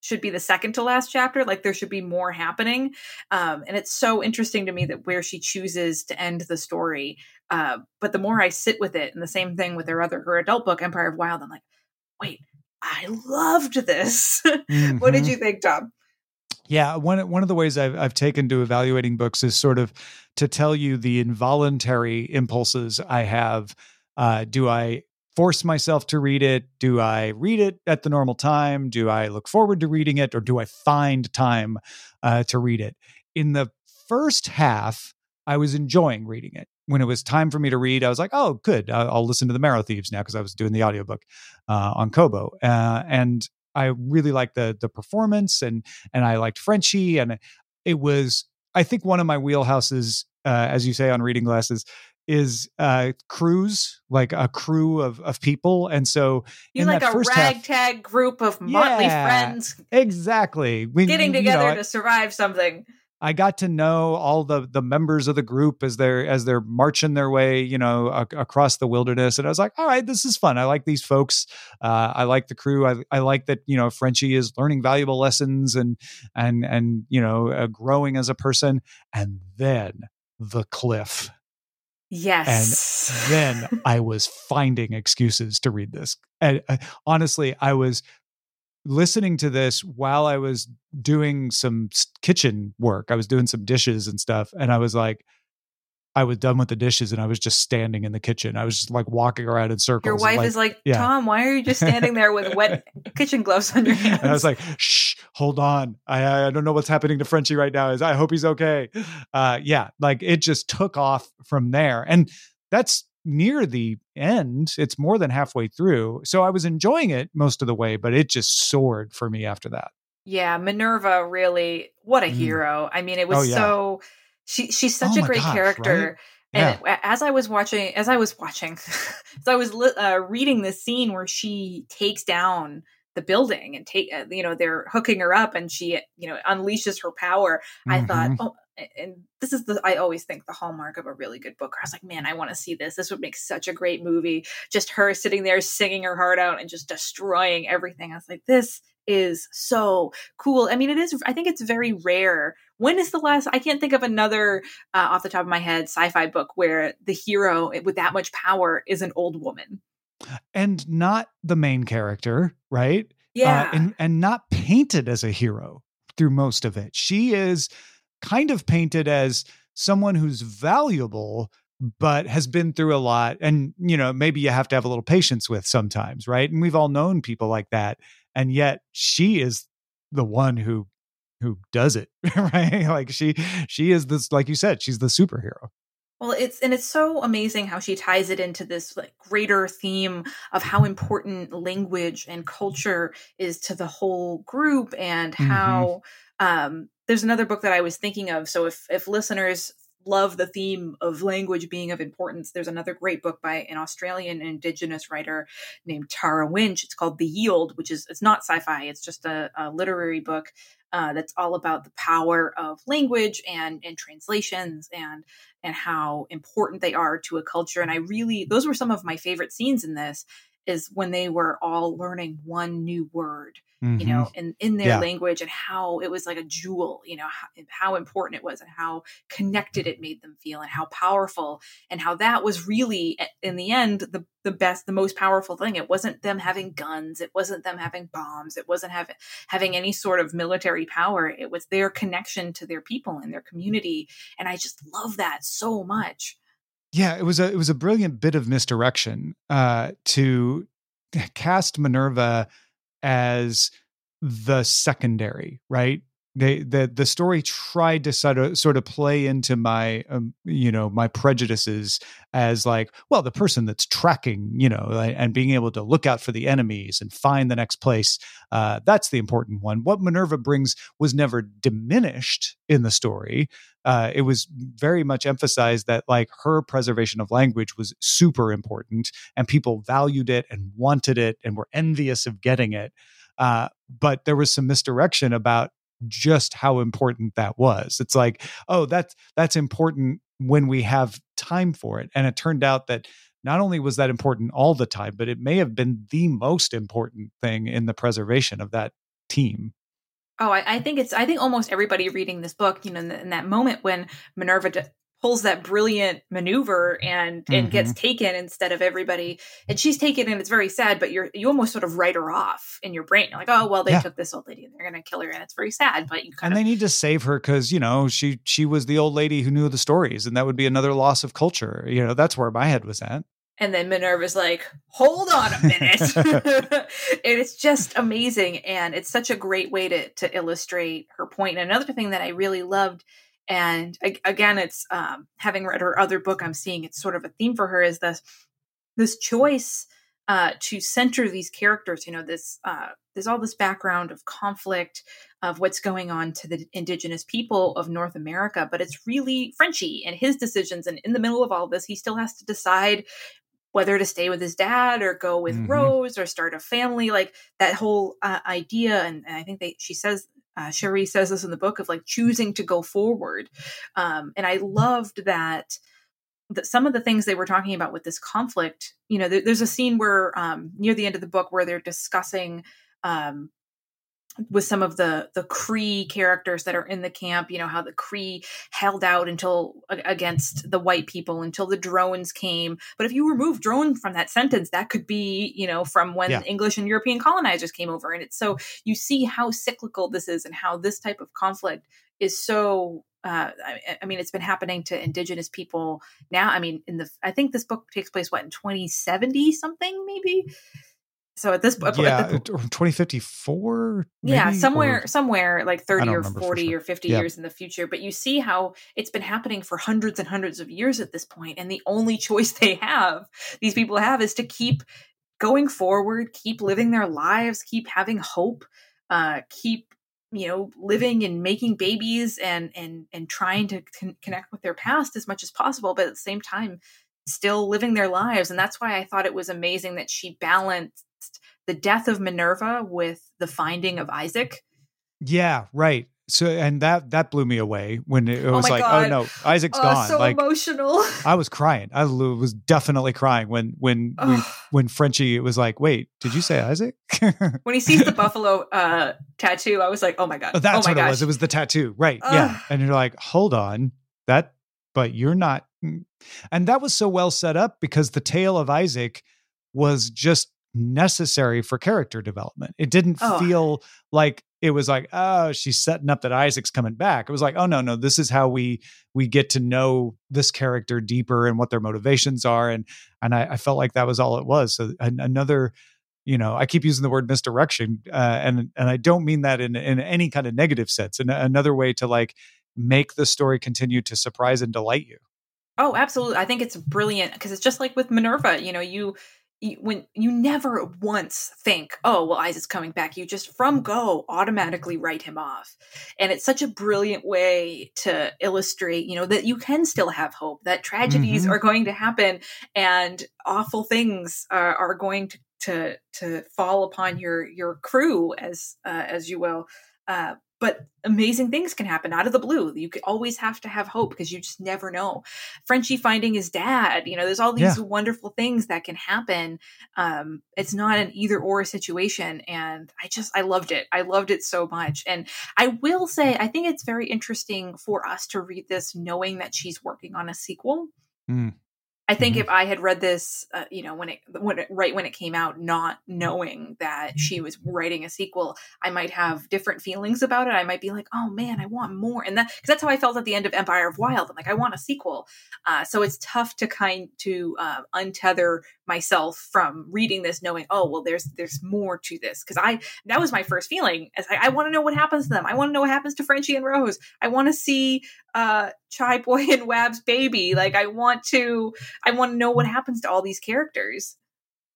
[0.00, 2.94] should be the second to last chapter like there should be more happening
[3.30, 7.18] um, and it's so interesting to me that where she chooses to end the story
[7.50, 10.20] uh, but the more i sit with it and the same thing with her other
[10.20, 11.62] her adult book empire of wild i'm like
[12.20, 12.40] wait
[12.82, 14.42] i loved this
[14.98, 15.28] what did Mhm.
[15.28, 15.92] you think tom
[16.68, 19.92] Yeah, one one of the ways I've I've taken to evaluating books is sort of
[20.36, 23.74] to tell you the involuntary impulses I have.
[24.16, 25.02] Uh, do I
[25.34, 26.64] force myself to read it?
[26.78, 28.90] Do I read it at the normal time?
[28.90, 31.78] Do I look forward to reading it, or do I find time
[32.22, 32.96] uh, to read it?
[33.34, 33.70] In the
[34.08, 35.14] first half,
[35.46, 36.68] I was enjoying reading it.
[36.88, 38.90] When it was time for me to read, I was like, "Oh, good!
[38.90, 41.22] I'll I'll listen to the Marrow Thieves now" because I was doing the audiobook
[41.68, 46.58] uh, on Kobo, uh, and I really liked the the performance and and I liked
[46.58, 47.38] Frenchie and
[47.84, 51.84] it was I think one of my wheelhouses uh, as you say on reading glasses
[52.26, 57.12] is uh crews like a crew of of people and so you like that a
[57.12, 59.22] first half- ragtag group of motley Yeah.
[59.22, 62.84] friends exactly we, getting you know, together to survive something
[63.20, 66.60] I got to know all the the members of the group as they're as they're
[66.60, 70.06] marching their way, you know, ac- across the wilderness, and I was like, all right,
[70.06, 70.56] this is fun.
[70.58, 71.46] I like these folks.
[71.80, 72.86] Uh, I like the crew.
[72.86, 75.96] I, I like that you know Frenchie is learning valuable lessons and
[76.36, 78.82] and and you know uh, growing as a person.
[79.12, 80.02] And then
[80.38, 81.30] the cliff,
[82.10, 86.16] yes And then I was finding excuses to read this.
[86.40, 86.76] And uh,
[87.06, 88.02] honestly, I was
[88.88, 90.68] listening to this while I was
[91.00, 91.90] doing some
[92.22, 93.10] kitchen work.
[93.10, 94.50] I was doing some dishes and stuff.
[94.58, 95.24] And I was like,
[96.16, 98.56] I was done with the dishes and I was just standing in the kitchen.
[98.56, 100.06] I was just like walking around in circles.
[100.06, 100.96] your wife like- is like yeah.
[100.96, 102.82] tom why are you just standing there with wet
[103.16, 105.96] kitchen gloves on your hands and I was like, "Shh, hold on.
[106.08, 107.90] I I don't know what's happening to Frenchie right now.
[107.90, 108.88] Is I hope he's okay."
[109.32, 112.28] Uh, yeah, like it just took off from there, and
[112.70, 114.74] that's near the end.
[114.78, 118.14] It's more than halfway through, so I was enjoying it most of the way, but
[118.14, 119.90] it just soared for me after that.
[120.24, 122.32] Yeah, Minerva really what a Mm.
[122.34, 122.90] hero.
[122.92, 123.54] I mean, it was Oh, yeah.
[123.54, 124.00] so
[124.44, 126.18] she she's such Oh a great gosh, character.
[126.52, 126.78] Yeah.
[126.84, 128.72] And as I was watching, as I was watching,
[129.38, 132.82] as I was li- uh, reading the scene where she takes down
[133.14, 136.38] the building and take, uh, you know, they're hooking her up and she, you know,
[136.48, 137.60] unleashes her power.
[137.88, 138.36] I thought, Mhm.
[138.40, 138.54] oh,
[138.96, 141.74] and this is the I always think the hallmark of a really good book.
[141.76, 142.94] I was like, man, I want to see this.
[142.94, 144.46] This would make such a great movie.
[144.70, 148.12] Just her sitting there singing her heart out and just destroying everything.
[148.12, 150.68] I was like, this is so cool.
[150.70, 151.20] I mean, it is.
[151.26, 152.56] I think it's very rare.
[152.76, 153.48] When is the last?
[153.52, 154.62] I can't think of another
[154.94, 158.32] uh, off the top of my head sci-fi book where the hero with that much
[158.32, 159.80] power is an old woman.
[160.54, 163.10] and not the main character, right?
[163.34, 165.82] Yeah, uh, and and not painted as a hero
[166.16, 166.94] through most of it.
[166.96, 167.68] She is
[168.22, 171.50] kind of painted as someone who's valuable
[172.00, 174.88] but has been through a lot and you know maybe you have to have a
[174.88, 176.50] little patience with sometimes right?
[176.50, 177.98] And we've all known people like that
[178.34, 179.66] and yet she is
[180.10, 180.88] the one who
[181.40, 182.86] who does it right?
[182.88, 183.34] Like she
[183.68, 185.68] she is this like you said she's the superhero.
[186.20, 190.24] Well, it's and it's so amazing how she ties it into this like greater theme
[190.52, 195.48] of how important language and culture is to the whole group and Mm-hmm.
[195.52, 196.02] how
[196.40, 198.48] um there's another book that I was thinking of.
[198.48, 199.72] So if if listeners
[200.06, 204.40] love the theme of language being of importance, there's another great book by an Australian
[204.40, 205.46] indigenous writer
[205.84, 206.84] named Tara Winch.
[206.84, 210.52] It's called The Yield, which is it's not sci-fi, it's just a, a literary book
[210.92, 215.24] uh, that's all about the power of language and and translations and
[215.62, 217.82] and how important they are to a culture.
[217.82, 220.24] And I really, those were some of my favorite scenes in this
[220.68, 224.08] is when they were all learning one new word, you mm-hmm.
[224.08, 225.00] know, in, in their Yeah.
[225.00, 228.60] language and how it was like a jewel, you know, how, how important it was
[228.60, 233.18] and how connected it made them feel and how powerful and how that was really
[233.42, 235.76] in the end, the, the best, the most powerful thing.
[235.76, 237.20] It wasn't them having guns.
[237.20, 238.56] It wasn't them having bombs.
[238.56, 241.28] It wasn't having, having any sort of military power.
[241.28, 245.44] It was their connection to their people and their community and I just love that
[245.44, 246.36] so much.
[246.92, 250.66] Yeah, it was a it was a brilliant bit of misdirection uh, to
[251.34, 252.48] cast Minerva
[253.02, 253.70] as
[254.22, 256.02] the secondary, right?
[256.34, 260.70] They the the story tried to sort of sort of play into my um, you
[260.70, 261.98] know my prejudices
[262.32, 266.20] as like well the person that's tracking you know and being able to look out
[266.20, 268.18] for the enemies and find the next place
[268.52, 269.82] uh, that's the important one.
[269.84, 273.48] What Minerva brings was never diminished in the story
[273.84, 279.10] uh, it was very much emphasized that like her preservation of language was super important
[279.36, 282.92] and people valued it and wanted it and were envious of getting it
[283.38, 283.68] uh,
[284.00, 285.70] but there was some misdirection about
[286.06, 291.72] just how important that was it's like oh that's that's important when we have time
[291.72, 293.06] for it and it turned out that
[293.44, 296.72] not only was that important all the time but it may have been the most
[296.72, 298.92] important thing in the preservation of that
[299.28, 299.72] team
[300.40, 301.12] Oh, I, I think it's.
[301.12, 304.06] I think almost everybody reading this book, you know, in, the, in that moment when
[304.36, 304.80] Minerva d-
[305.20, 307.68] pulls that brilliant maneuver and and mm-hmm.
[307.68, 311.00] gets taken instead of everybody, and she's taken, and it's very sad.
[311.00, 313.28] But you're you almost sort of write her off in your brain.
[313.30, 314.00] You're like, oh well, they Yeah.
[314.00, 316.08] took this old lady and they're gonna kill her, and it's very sad.
[316.08, 318.64] But you kind and of they need to save her because you know she she
[318.64, 321.34] was the old lady who knew the stories and that would be another loss of
[321.34, 323.24] culture you know that's where my head was at
[323.58, 326.00] And then Minerva's like, hold on a minute.
[326.16, 326.86] and
[327.24, 328.58] it's just amazing.
[328.58, 331.58] And it's such a great way to, to illustrate her point.
[331.58, 333.04] And another thing that I really loved,
[333.48, 337.30] and again, it's um, having read her other book, I'm seeing it's sort of a
[337.30, 338.22] theme for her is this,
[338.96, 339.86] this choice
[340.28, 342.06] uh, to center these characters.
[342.06, 345.02] You know, this, uh, there's all this background of conflict
[345.42, 350.04] of what's going on to the indigenous people of North America, but it's really Frenchy
[350.04, 350.86] and his decisions.
[350.86, 353.04] And in the middle of all this, he still has to decide
[353.72, 355.68] whether to stay with his dad or go with Mhm.
[355.68, 359.02] Rose or start a family, like that whole uh, idea.
[359.02, 360.26] And, and I think they, she says,
[360.58, 363.48] uh, Cherie says this in the book of like choosing to go forward.
[363.94, 365.78] Um, and I loved that,
[366.50, 369.40] that some of the things they were talking about with this conflict, you know, there,
[369.40, 372.64] there's a scene where um, near the end of the book where they're discussing
[373.04, 373.50] um,
[374.50, 377.82] with some of the the Cree characters that are in the camp, you know how
[377.82, 382.78] the Cree held out until against the white people until the drones came.
[382.96, 386.30] But if you remove drone from that sentence, that could be you know from when
[386.30, 386.42] Yeah.
[386.42, 390.44] English and European colonizers came over, and it's so you see how cyclical this is
[390.44, 391.86] and how this type of conflict
[392.20, 393.04] is so.
[393.24, 396.50] Uh, I, I mean, it's been happening to indigenous people now.
[396.50, 400.44] I mean, in the I think this book takes place what in 2070 something maybe.
[401.38, 406.78] So at this the- yeah 2054 yeah somewhere Or- somewhere like 30 or 40 sure.
[406.78, 407.18] or 50 Yeah.
[407.20, 410.60] years in the future but you see how it's been happening for hundreds and hundreds
[410.60, 413.26] of years at this point and the only choice they have
[413.60, 414.82] these people have is to keep
[415.40, 418.64] going forward keep living their lives keep having hope
[419.10, 419.94] uh keep
[420.32, 424.74] you know living and making babies and and and trying to con- connect with their
[424.74, 426.80] past as much as possible but at the same time
[427.26, 431.04] still living their lives and that's why i thought it was amazing that she balanced
[431.68, 434.64] the death of minerva with the finding of isaac.
[435.20, 436.08] Yeah right.
[436.30, 439.04] So and that that blew me away when it, it Oh was my like God.
[439.04, 440.08] oh no isaac's oh gone.
[440.08, 441.04] so like emotional.
[441.24, 441.90] I was crying.
[441.92, 444.36] I was definitely crying when when we,
[444.70, 446.96] when frenchie was like wait did you say isaac?
[447.62, 450.52] When he sees the buffalo uh tattoo i was like oh my god.
[450.54, 451.22] Oh, that's oh my what it was.
[451.22, 452.20] It was the tattoo, right?
[452.24, 453.92] yeah, and you're like, hold on,
[454.26, 454.54] that,
[454.94, 456.04] but you're not, mm.
[456.50, 459.22] and that was so well set up because the tale of Isaac
[459.72, 462.74] was just necessary for character development.
[462.78, 463.38] It didn't Oh.
[463.38, 467.28] feel like it was like, oh, she's setting up that Isaac's coming back.
[467.28, 468.80] It was like, oh no, no, this is how we
[469.14, 472.70] we get to know this character deeper and what their motivations are.
[472.70, 472.84] And
[473.22, 474.74] and I, I felt like that was all it was.
[474.74, 475.72] So an, another,
[476.24, 479.60] you know, I keep using the word misdirection, uh, and and I don't mean that
[479.60, 481.20] in in any kind of negative sense.
[481.20, 482.34] And another way to like
[482.76, 485.18] make the story continue to surprise and delight you.
[485.80, 486.36] Oh, absolutely.
[486.36, 489.14] I think it's brilliant because it's just like with Minerva, you know, you
[489.80, 494.96] when you never once think, oh, well, Isaac's coming back, you just from go automatically
[494.96, 495.76] write him off.
[496.18, 500.34] And it's such a brilliant way to illustrate, you know, that you can still have
[500.34, 501.52] hope, that tragedies mm-hmm.
[501.52, 502.40] are going to happen
[502.74, 508.76] and awful things are, are going to, to, to fall upon your, your crew as,
[508.84, 509.66] uh, as you will.
[510.06, 512.72] Uh, but amazing things can happen out of the blue.
[512.74, 515.22] You always have to have hope because you just never know.
[515.64, 517.84] Frenchie finding his dad, you know, there's all these yeah.
[517.84, 519.60] wonderful things that can happen.
[519.96, 522.40] Um, it's not an either or situation.
[522.42, 523.86] And I just, I loved it.
[523.92, 525.04] I loved it so much.
[525.06, 529.38] And I will say, I think it's very interesting for us to read this knowing
[529.38, 530.88] that she's working on a sequel.
[531.30, 531.54] Mm.
[532.08, 532.42] I think mm-hmm.
[532.42, 535.12] if I had read this, uh, you know, when it, when it, right when it
[535.12, 540.22] came out, not knowing that she was writing a sequel, I might have different feelings
[540.22, 540.52] about it.
[540.52, 542.96] I might be like, oh man, I want more, and that because that's how I
[542.96, 544.30] felt at the end of Empire of Wild.
[544.30, 545.26] I'm like, I want a sequel.
[545.66, 550.88] Uh, so it's tough to kind to uh, untether myself from reading this, knowing, oh
[550.88, 554.10] well, there's there's more to this because I that was my first feeling.
[554.16, 555.46] As I, I want to know what happens to them.
[555.46, 556.98] I want to know what happens to Frenchie and Rose.
[557.22, 558.02] I want to see
[558.34, 560.54] uh Chi-Boy and Wab's baby.
[560.54, 561.74] Like I want to
[562.04, 564.16] I want to know what happens to all these characters.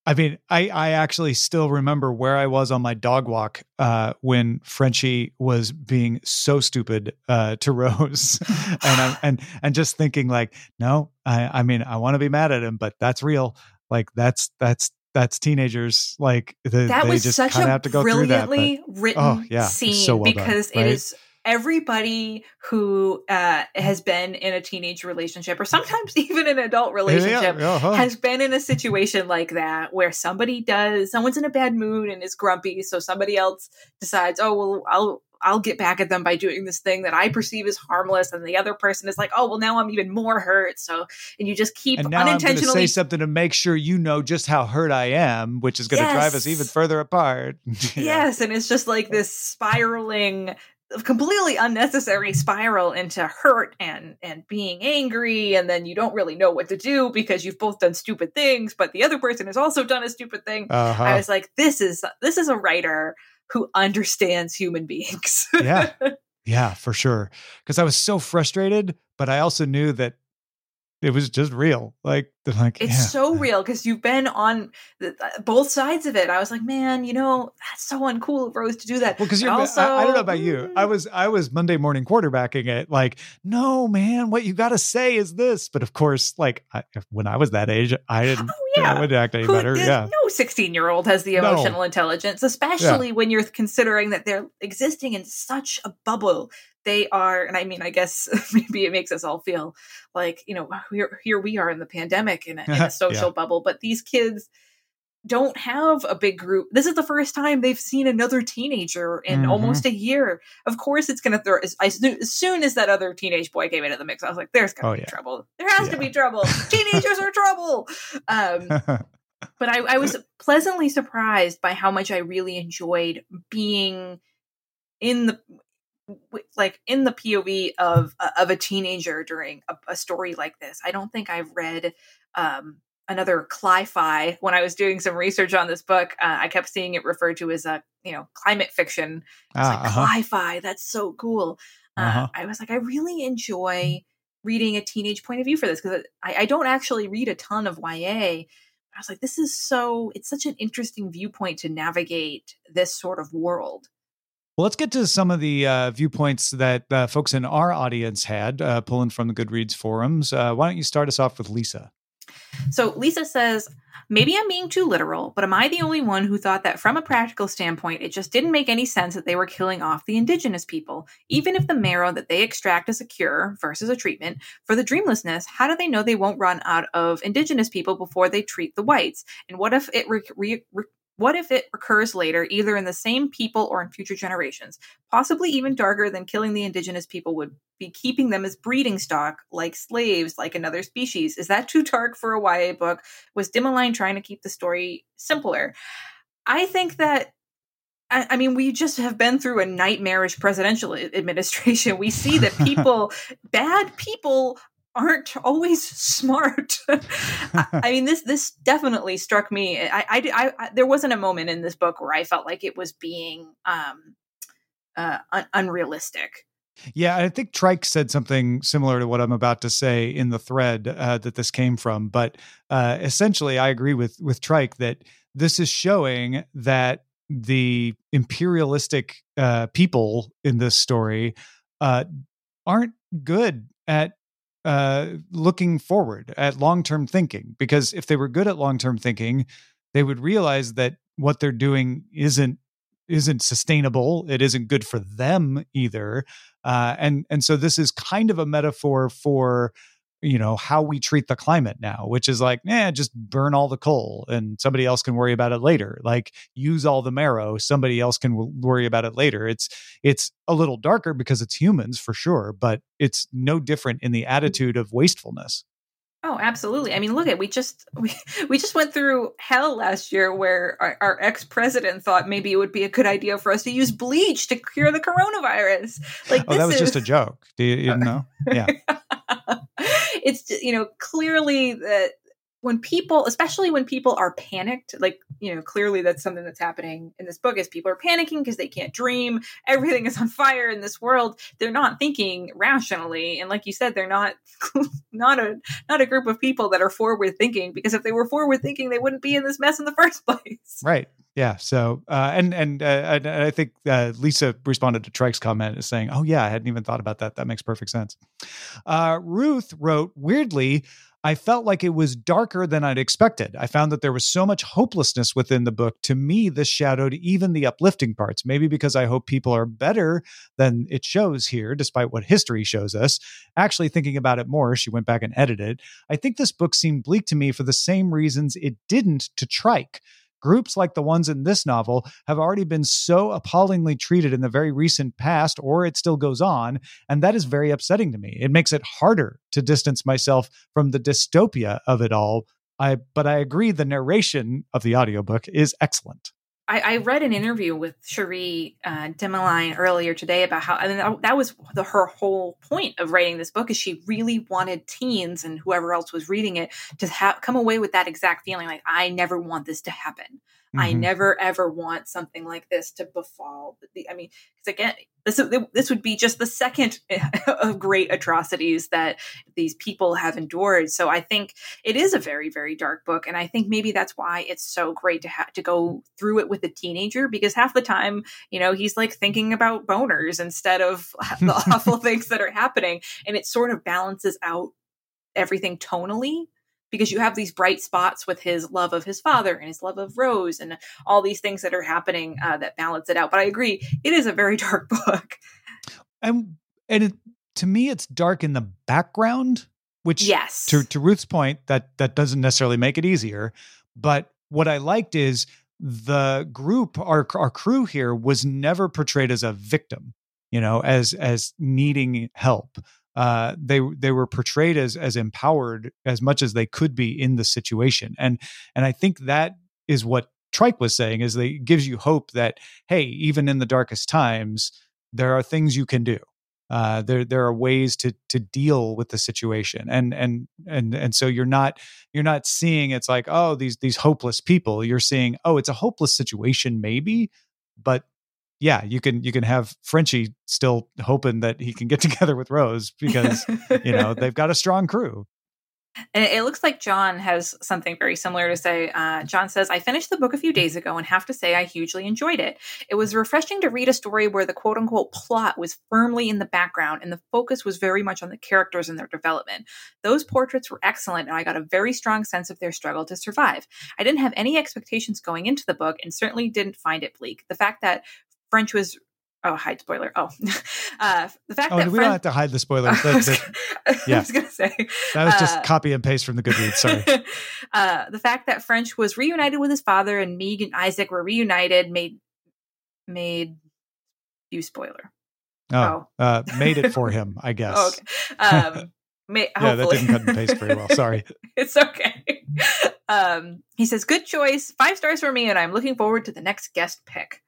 [0.04, 4.14] I mean, I I actually still remember where I was on my dog walk uh,
[4.20, 10.26] when Frenchie was being so stupid uh, to Rose, and I'm, and and just thinking
[10.26, 13.54] like, no, I I mean, I want to be mad at him, but that's real.
[13.92, 16.16] Like that's that's that's teenagers.
[16.18, 19.44] Like the, that was just such a have to go brilliantly that, but, written oh,
[19.50, 20.90] yeah, scene so well because done, right?
[20.90, 21.14] it is
[21.44, 27.58] everybody who uh, has been in a teenage relationship or sometimes even an adult relationship
[27.58, 27.92] yeah, uh-huh.
[27.92, 32.08] has been in a situation like that where somebody does someone's in a bad mood
[32.08, 33.68] and is grumpy so somebody else
[34.00, 37.28] decides oh well i'll I'll get back at them by doing this thing that I
[37.28, 40.40] perceive as harmless, and the other person is like, "Oh, well, now I'm even more
[40.40, 41.06] hurt." So,
[41.38, 44.22] and you just keep and now unintentionally I'm say something to make sure you know
[44.22, 46.14] just how hurt I am, which is going to yes.
[46.14, 47.56] drive us even further apart.
[47.94, 50.54] yes, and it's just like this spiraling
[51.04, 56.50] completely unnecessary spiral into hurt and and being angry and then you don't really know
[56.50, 59.84] what to do because you've both done stupid things but the other person has also
[59.84, 61.02] done a stupid thing uh-huh.
[61.02, 63.16] i was like this is this is a writer
[63.52, 65.46] who understands human beings.
[65.62, 65.92] Yeah.
[66.44, 67.30] Yeah for sure.
[67.64, 70.14] Because i was so frustrated but i also knew that
[71.02, 71.94] it was just real.
[72.04, 72.98] Like, like it's yeah.
[72.98, 76.30] so real because you've been on the, uh, both sides of it.
[76.30, 79.18] I was like, man, you know, that's so uncool of Rose to do that.
[79.18, 80.72] Well, because you're, also, I, I, don't know about you.
[80.76, 80.88] I mm.
[80.88, 82.88] was, I was Monday morning quarterbacking it.
[82.88, 85.68] Like, no, man, what you got to say is this.
[85.68, 88.50] But of course, like I, when I was that age, I oh, didn't.
[88.50, 89.76] Oh, yeah, I wouldn't act any Who, better.
[89.76, 91.82] Yeah, no sixteen year old has the emotional no.
[91.82, 93.12] intelligence, especially yeah.
[93.12, 96.50] when you're considering that they're existing in such a bubble
[96.84, 99.74] they are and i mean i guess maybe it makes us all feel
[100.14, 103.28] like you know here, here we are in the pandemic in a, in a social
[103.28, 103.32] yeah.
[103.34, 104.48] bubble but these kids
[105.24, 109.42] don't have a big group this is the first time they've seen another teenager in
[109.42, 109.50] mm-hmm.
[109.52, 112.00] almost a year of course it's going to throw as, as,
[112.32, 114.84] soon as that other teenage boy came into the mix i was like there's going
[114.84, 115.06] to oh, be yeah.
[115.06, 115.94] trouble there has yeah.
[115.94, 117.88] to be trouble teenagers are trouble
[118.26, 118.66] um,
[119.58, 124.18] but I, I was pleasantly surprised by how much i really enjoyed being
[125.00, 125.40] in the
[126.56, 130.80] like in the POV of of a teenager during a, a, story like this.
[130.84, 131.94] I don't think I've read
[132.34, 132.78] um,
[133.08, 134.38] another cli-fi.
[134.40, 137.36] When I was doing some research on this book, uh, I kept seeing it referred
[137.38, 139.22] to as a you know climate fiction.
[139.54, 140.06] Ah, like uh-huh.
[140.06, 140.60] cli-fi.
[140.60, 141.58] That's so cool.
[141.96, 142.28] Uh, uh-huh.
[142.34, 144.02] I was like, I really enjoy
[144.44, 147.34] reading a teenage point of view for this because I, I don't actually read a
[147.34, 148.44] ton of YA.
[148.94, 150.12] I was like, this is so.
[150.14, 153.88] It's such an interesting viewpoint to navigate this sort of world.
[154.62, 158.22] Well, let's get to some of the uh, viewpoints that uh, folks in our audience
[158.22, 160.32] had, uh, pulling from the Goodreads forums.
[160.32, 161.90] Uh, why don't you start us off with Lisa?
[162.70, 163.68] So, Lisa says,
[164.08, 166.96] Maybe I'm being too literal, but am I the only one who thought that from
[166.96, 170.16] a practical standpoint, it just didn't make any sense that they were killing off the
[170.16, 171.08] indigenous people?
[171.28, 174.84] Even if the marrow that they extract is a cure versus a treatment for the
[174.84, 178.76] dreamlessness, how do they know they won't run out of indigenous people before they treat
[178.76, 179.24] the whites?
[179.48, 180.84] And what if it re- re-
[181.16, 184.78] what if it recurs later, either in the same people or in future generations?
[185.10, 189.42] Possibly even darker than killing the indigenous people would be keeping them as breeding stock,
[189.50, 191.36] like slaves, like another species.
[191.36, 193.02] Is that too dark for a YA book?
[193.34, 195.74] Was Dimaline trying to keep the story simpler?
[196.46, 197.32] I think that
[198.12, 201.98] I, I mean, we just have been through a nightmarish presidential administration.
[201.98, 203.10] We see that people,
[203.50, 204.58] bad people,
[204.94, 206.78] aren't always smart.
[206.88, 209.80] I mean, this this definitely struck me.
[209.80, 212.76] I, I, I, there wasn't a moment in this book where I felt like it
[212.76, 214.14] was being um,
[214.96, 216.46] uh, un- unrealistic.
[216.94, 220.38] Yeah, I think Trike said something similar to what I'm about to say in the
[220.38, 222.08] thread uh, that this came from.
[222.08, 222.38] But
[222.70, 224.98] uh, essentially, I agree with with Trike that
[225.34, 231.34] this is showing that the imperialistic uh, people in this story
[231.80, 232.04] uh,
[232.66, 232.92] aren't
[233.24, 234.12] good at
[234.64, 237.56] uh, looking forward at long term thinking.
[237.58, 239.46] Because if they were good at long term thinking,
[239.94, 242.58] they would realize that what they're doing isn't
[243.08, 244.24] isn't sustainable.
[244.28, 246.24] It isn't good for them either.
[246.64, 249.72] Uh, and and so this is kind of a metaphor for
[250.22, 253.68] you know how we treat the climate now which is like eh just burn all
[253.68, 257.58] the coal and somebody else can worry about it later like use all the marrow
[257.58, 259.68] somebody else can w- worry about it later it's
[260.02, 264.24] it's a little darker because it's humans for sure but it's no different in the
[264.24, 265.64] attitude of wastefulness
[266.24, 266.94] Oh, absolutely.
[266.94, 268.14] I mean, look at we just we
[268.48, 272.56] we just went through hell last year where our, our ex president thought maybe it
[272.56, 276.00] would be a good idea for us to use bleach to cure the coronavirus.
[276.30, 276.80] Like, oh, that was is...
[276.80, 277.44] just a joke.
[277.56, 278.24] Do you, you know?
[278.46, 278.66] Yeah.
[280.22, 282.12] it's you know clearly that
[282.62, 287.12] when people especially when people are panicked like you know clearly that's something that's happening
[287.18, 290.70] in this book is people are panicking because they can't dream everything is on fire
[290.70, 291.38] in this world.
[291.58, 294.34] They're not thinking rationally and like you said they're not
[295.12, 298.28] not a not a group of people that are forward thinking because if they were
[298.28, 300.80] forward thinking they wouldn't be in this mess in the first place.
[300.82, 301.56] Right yeah.
[301.56, 305.86] So, uh, and and, uh, and I think uh, Lisa responded to Trike's comment as
[305.86, 307.36] saying, "Oh yeah, I hadn't even thought about that.
[307.36, 308.16] That makes perfect sense."
[308.84, 310.84] Uh, Ruth wrote, "Weirdly,
[311.24, 313.54] I felt like it was darker than I'd expected.
[313.56, 315.96] I found that there was so much hopelessness within the book.
[316.02, 320.24] To me, this shadowed even the uplifting parts, maybe because I hope people are better
[320.58, 323.20] than it shows here, despite what history shows us.
[323.56, 325.80] Actually, thinking about it more, she went back and edited.
[326.10, 329.46] I think this book seemed bleak to me for the same reasons it didn't to
[329.46, 330.00] Trike.
[330.42, 334.48] Groups like the ones in this novel have already been so appallingly treated in the
[334.48, 336.80] very recent past, or it still goes on.
[337.08, 338.36] And that is very upsetting to me.
[338.40, 342.46] It makes it harder to distance myself from the dystopia of it all.
[342.78, 346.32] I, but I agree the narration of the audiobook is excellent.
[346.68, 350.96] I, I, read an interview with Cherie uh, Dimaline earlier today about how I mean
[350.98, 354.86] that, that was the, her whole point of writing this book is she really wanted
[354.86, 358.66] teens and whoever else was reading it to have come away with that exact feeling
[358.66, 360.40] like I never want this to happen.
[360.74, 360.80] Mm-hmm.
[360.80, 363.76] I never ever want something like this to befall.
[363.94, 364.94] The, I mean, because again,
[365.26, 365.40] this
[365.74, 366.98] this would be just the second
[367.46, 369.20] of great atrocities that
[369.54, 370.90] these people have endured.
[370.90, 371.52] So I think
[371.84, 374.94] it is a very very dark book, and I think maybe that's why it's so
[374.94, 378.58] great to have to go through it with a teenager because half the time, you
[378.58, 383.36] know, he's like thinking about boners instead of the awful things that are happening, and
[383.36, 384.70] it sort of balances out
[385.36, 386.44] everything tonally
[386.92, 389.98] because you have these bright spots with his love of his father and his love
[389.98, 393.32] of Rose and all these things that are happening uh, that balance it out.
[393.32, 395.38] But I agree, it is a very dark book.
[396.20, 396.56] And
[396.88, 397.14] and it,
[397.56, 399.66] to me, it's dark in the background,
[400.04, 403.52] which yes, to to Ruth's point, that that doesn't necessarily make it easier.
[403.96, 405.46] But what I liked is
[405.80, 410.14] the group, our our crew here, was never portrayed as a victim,
[410.50, 412.78] you know, as as needing help
[413.16, 417.36] uh, they they were portrayed as as empowered as much as they could be in
[417.36, 418.40] the situation, and
[418.74, 419.56] and I think that
[419.88, 422.58] is what Trike was saying is it gives you hope that
[422.88, 424.72] hey, even in the darkest times,
[425.12, 426.18] there are things you can do.
[426.70, 431.14] Uh, there there are ways to to deal with the situation, and and and and
[431.14, 431.78] so you're not
[432.14, 434.82] you're not seeing it's like oh these these hopeless people.
[434.82, 437.30] You're seeing oh it's a hopeless situation maybe,
[437.82, 438.04] but
[438.62, 442.48] yeah, you can you can have Frenchie still hoping that he can get together with
[442.48, 443.44] Rose because
[443.84, 445.26] you know they've got a strong crew.
[446.14, 448.90] And it looks like John has something very similar to say.
[448.94, 451.54] Uh, John says, I finished the book a few days ago and have to say
[451.54, 452.56] I hugely enjoyed it.
[452.88, 456.38] It was refreshing to read a story where the quote unquote plot was firmly in
[456.38, 459.66] the background and the focus was very much on the characters and their development.
[460.02, 463.16] Those portraits were excellent and I got a very strong sense of their struggle to
[463.16, 463.66] survive.
[463.98, 467.44] I didn't have any expectations going into the book and certainly didn't find it bleak.
[467.50, 468.02] The fact that
[468.52, 468.98] French was
[469.44, 470.12] oh hide spoiler.
[470.14, 470.28] Oh
[471.00, 473.24] uh, the fact oh, that we French, don't have to hide the spoilers that,
[473.86, 474.16] that, yeah.
[474.16, 474.76] I was gonna say
[475.14, 477.02] that was just uh, copy and paste from the Goodreads sorry.
[477.72, 481.22] uh, the fact that French was reunited with his father and Meg and Isaac were
[481.22, 482.18] reunited made
[483.08, 483.56] made
[484.50, 485.10] you spoiler.
[485.72, 486.22] Oh, oh.
[486.22, 487.74] Uh, made it for him I guess.
[487.74, 487.90] oh,
[488.34, 488.56] okay.
[488.56, 488.92] Um,
[489.28, 491.24] may, yeah that didn't cut and paste very well sorry.
[491.56, 492.44] It's okay.
[493.08, 496.42] Um, he says good choice five stars for me and I'm looking forward to the
[496.42, 497.40] next guest pick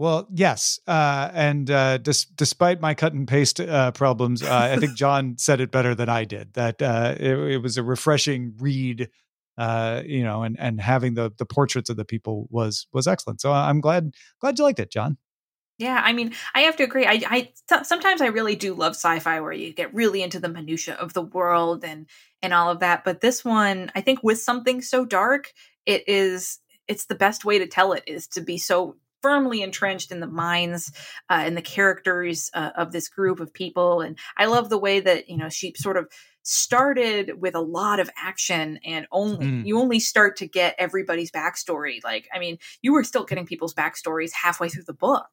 [0.00, 4.78] Well, yes, uh, and uh, dis- despite my cut and paste uh, problems, uh, I
[4.78, 6.54] think John said it better than I did.
[6.54, 9.10] That uh, it, it, was a refreshing read,
[9.58, 13.42] uh, you know, and and having the the portraits of the people was was excellent.
[13.42, 15.18] So I'm glad glad you liked it, John.
[15.76, 17.04] Yeah, I mean, I have to agree.
[17.04, 17.20] I,
[17.68, 21.12] I sometimes I really do love sci-fi where you get really into the minutia of
[21.12, 22.08] the world and
[22.40, 23.04] and all of that.
[23.04, 25.52] But this one, I think, with something so dark,
[25.84, 30.12] it is it's the best way to tell it is to be so firmly entrenched
[30.12, 30.92] in the minds
[31.28, 34.00] uh, and the characters uh, of this group of people.
[34.00, 36.08] And I love the way that, you know, she sort of
[36.42, 39.66] started with a lot of action and only mm.
[39.66, 43.74] you only start to get everybody's backstory like i mean you were still getting people's
[43.74, 45.28] backstories halfway through the book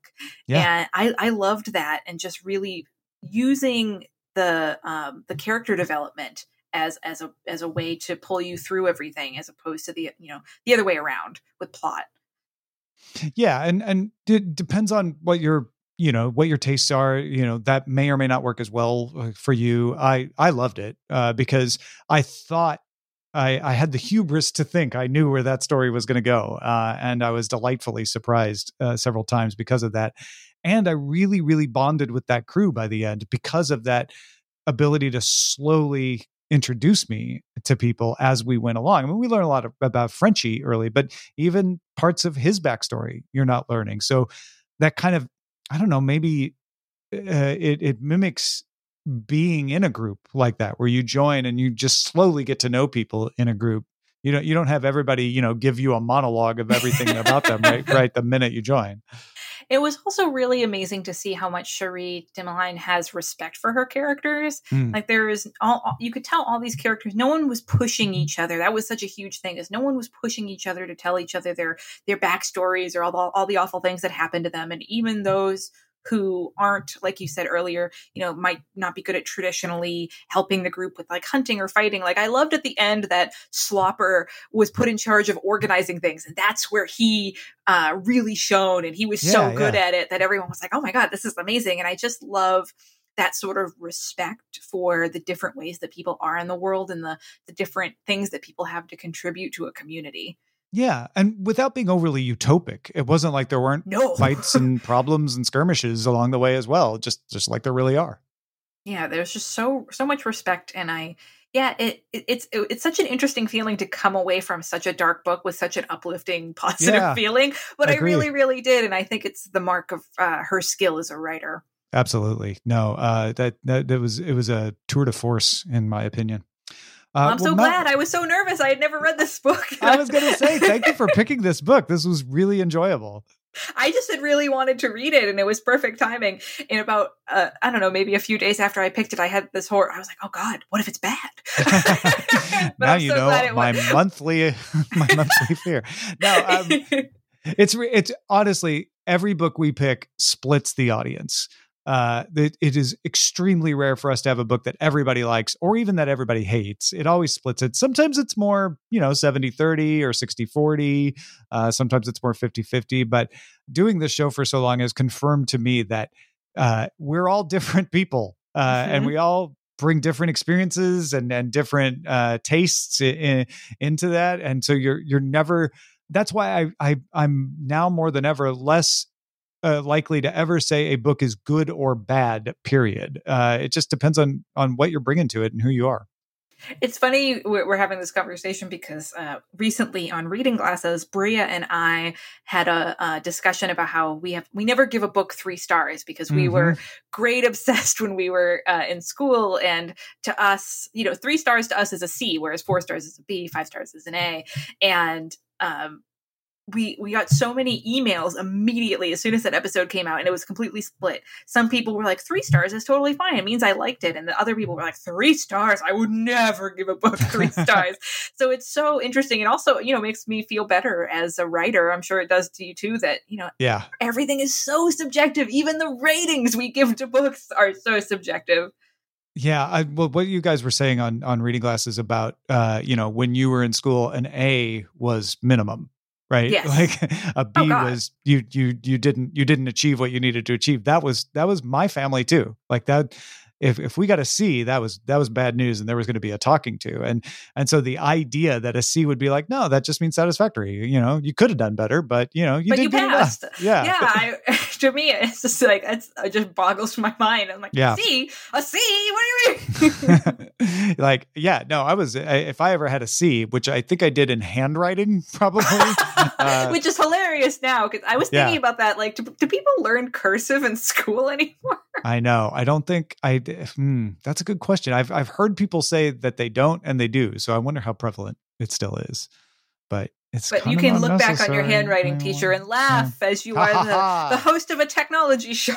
[0.48, 0.80] yeah.
[0.80, 2.86] and i i loved that and just really
[3.22, 4.04] using
[4.36, 8.88] the um the character development as as a as a way to pull you through
[8.88, 12.04] everything as opposed to the you know the other way around with plot
[13.36, 17.18] yeah, and and it depends on what your you know what your tastes are.
[17.18, 19.96] You know that may or may not work as well uh, for you.
[19.96, 21.80] I I loved it uh, because
[22.10, 22.82] I thought
[23.34, 26.22] I, I, had the hubris to think I knew where that story was going to
[26.22, 30.14] go, uh, and I was delightfully surprised uh, several times because of that.
[30.64, 34.12] And I really, really bonded with that crew by the end because of that
[34.66, 39.04] ability to slowly introduce me to people as we went along.
[39.04, 42.60] I mean, we learned a lot of, about Frenchie early, but even parts of his
[42.60, 44.02] backstory you're not learning.
[44.02, 44.30] So
[44.80, 45.28] that kind of,
[45.70, 46.56] I don't know, maybe
[47.14, 48.64] uh, it it mimics
[49.26, 52.70] being in a group like that where you join and you just slowly get to
[52.70, 53.86] know people in a group.
[54.24, 57.46] You don't you don't have everybody you know give you a monologue of everything about
[57.46, 59.02] them right right the minute you join.
[59.70, 63.86] It was also really amazing to see how much Cherie Dimaline has respect for her
[63.86, 64.62] characters.
[64.72, 64.94] Mm.
[64.94, 67.16] Like there is all you could tell all these characters.
[67.16, 68.58] No one was pushing each other.
[68.58, 69.58] That was such a huge thing.
[69.58, 73.04] Is no one was pushing each other to tell each other their their backstories or
[73.04, 74.72] all the, all the awful things that happened to them.
[74.72, 75.72] And even those
[76.06, 80.64] who aren't like you said earlier you know might not be good at traditionally helping
[80.64, 84.26] the group with like hunting or fighting like i loved at the end that slopper
[84.52, 87.38] was put in charge of organizing things and that's where he
[87.68, 89.88] uh, really shone and he was yeah, so good yeah.
[89.88, 92.24] at it that everyone was like oh my god this is amazing and i just
[92.24, 92.74] love
[93.18, 97.04] that sort of respect for the different ways that people are in the world and
[97.04, 97.18] the
[97.48, 100.38] the different things that people have to contribute to a community
[100.72, 104.16] yeah, and without being overly utopic, it wasn't like there weren't no.
[104.16, 106.98] fights and problems and skirmishes along the way as well.
[106.98, 108.20] Just just like there really are.
[108.86, 111.16] Yeah, there's just so so much respect, and I
[111.54, 114.86] yeah, it, it it's it, it's such an interesting feeling to come away from such
[114.86, 117.54] a dark book with such an uplifting, positive yeah, feeling.
[117.78, 120.62] But I, I, really, really did, and I think it's the mark of uh, her
[120.62, 121.64] skill as a writer.
[121.94, 126.04] Absolutely, no, uh, that that that was it was a tour de force in my
[126.04, 126.44] opinion.
[127.18, 127.88] Uh, I'm well, so glad.
[127.88, 128.62] I was so nervous.
[128.62, 129.66] I had never read this book.
[129.82, 131.88] I was going to say, thank you for picking this book.
[131.88, 133.26] This was really enjoyable.
[133.76, 136.42] I just had really wanted to read it, and it was perfect timing.
[136.70, 139.26] In about, uh, I don't know, maybe a few days after I picked it, I
[139.26, 139.92] had this horror.
[139.92, 141.18] I was like, "Oh God, what if it's bad?"
[142.80, 144.54] now I'm you so know my monthly,
[144.96, 145.84] my monthly fear.
[146.22, 146.68] Now, um,
[147.46, 151.50] it's it's honestly every book we pick splits the audience
[151.88, 155.56] uh, it, it is extremely rare for us to have a book that everybody likes
[155.62, 156.92] or even that everybody hates.
[156.92, 157.78] It always splits it.
[157.78, 161.16] Sometimes it's more, you know, 70 30 or 60 40.
[161.50, 163.06] Uh, sometimes it's more 50 50.
[163.06, 163.32] But
[163.72, 166.10] doing this show for so long has confirmed to me that
[166.58, 168.92] uh, we're all different people uh, mm-hmm.
[168.92, 173.46] and we all bring different experiences and, and different uh, tastes in,
[173.80, 174.42] into that.
[174.42, 175.72] And so you're, you're never,
[176.10, 179.06] that's why I, I I'm now more than ever less
[179.64, 182.54] uh, likely to ever say a book is good or bad.
[182.64, 183.22] Period.
[183.26, 186.08] Uh, it just depends on on what you're bringing to it and who you are.
[186.82, 192.16] It's funny we're having this conversation because uh, recently on Reading Glasses, Bria and I
[192.46, 196.04] had a, a, discussion about how we have we never give a book three stars
[196.04, 196.54] because we mm-hmm.
[196.54, 196.78] were
[197.12, 199.94] great obsessed when we were uh, in school, and
[200.24, 203.20] to us, you know, three stars to us is a C, whereas four stars is
[203.20, 204.44] a B, five stars is an A,
[204.82, 206.04] and um,
[206.74, 210.28] we we got so many emails immediately as soon as that episode came out and
[210.28, 211.24] it was completely split.
[211.46, 213.38] Some people were like three stars is totally fine.
[213.38, 214.16] It means i liked it.
[214.16, 215.82] And the other people were like three stars?
[215.86, 217.96] I would never give a book three stars.
[218.36, 219.40] So it's so interesting.
[219.40, 221.92] And also you know makes me feel better as a writer.
[221.92, 223.84] I'm sure it does to you too that you know yeah.
[224.02, 225.48] everything is so subjective.
[225.50, 228.72] Even the ratings we give to books are so subjective.
[229.40, 232.96] Yeah, I, well, what you guys were saying on on reading glasses about, uh, you
[232.96, 235.92] know, when you were in school, an A was minimum,
[236.30, 236.68] right yes.
[236.68, 240.12] like a oh, B oh, oh, was you you you didn't you didn't achieve what
[240.12, 243.16] you needed to achieve that was that was my family too like that
[243.60, 246.06] if if we got a C, that was that was bad news, and there was
[246.06, 247.26] going to be a talking to, and
[247.56, 250.74] and so the idea that a C would be like, no, that just means satisfactory.
[250.88, 253.44] You know, you could have done better, but you know, you but did you passed.
[253.44, 253.62] enough.
[253.62, 253.98] Yeah, yeah.
[254.00, 254.38] I,
[254.80, 257.52] to me, it's just like it's, it just boggles my mind.
[257.52, 257.94] I'm like, Yeah.
[257.94, 258.78] a C, a C.
[259.12, 260.96] What do you mean?
[260.98, 264.04] like yeah, no, I was I, if I ever had a C, which I think
[264.04, 265.64] I did in handwriting, probably.
[266.40, 268.46] uh, Which is hilarious now because I was Yeah.
[268.46, 268.98] thinking about that.
[268.98, 271.80] Like, do, do people learn cursive in school anymore?
[272.04, 272.52] I know.
[272.54, 273.40] I don't think I.
[273.76, 274.94] Hmm, that's a good question.
[274.94, 277.38] I've I've heard people say that they don't and they do.
[277.40, 279.30] So I wonder how prevalent it still is.
[279.90, 280.50] But it's.
[280.50, 284.36] But you can look back on your handwriting teacher and laugh as you are the,
[284.36, 285.76] the host of a technology show.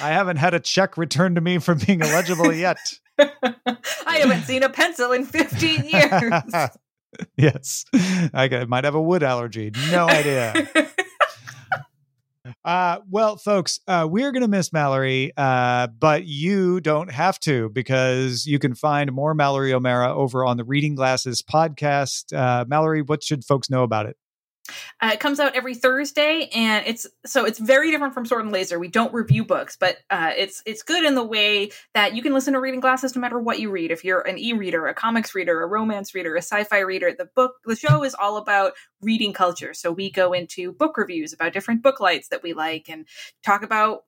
[0.00, 2.78] I haven't had a check returned to me for being illegible yet.
[3.18, 6.32] I haven't seen a pencil in 15 years.
[7.36, 9.72] yes, I might have a wood allergy.
[9.90, 10.68] No idea.
[12.64, 17.68] Uh, well, folks, uh, we're going to miss Mallory, uh, but you don't have to
[17.70, 22.36] because you can find more Mallory O'Meara over on the Reading Glasses podcast.
[22.36, 24.16] Uh, Mallory, what should folks know about it?
[25.00, 28.52] Uh, it comes out every Thursday, and it's so it's very different from Sword and
[28.52, 28.78] Laser.
[28.78, 32.32] We don't review books, but uh, it's it's good in the way that you can
[32.32, 33.90] listen to Reading Glasses no matter what you read.
[33.90, 37.54] If you're an e-reader, a comics reader, a romance reader, a sci-fi reader, the book
[37.64, 39.74] the show is all about reading culture.
[39.74, 43.06] So we go into book reviews about different book lights that we like, and
[43.44, 44.04] talk about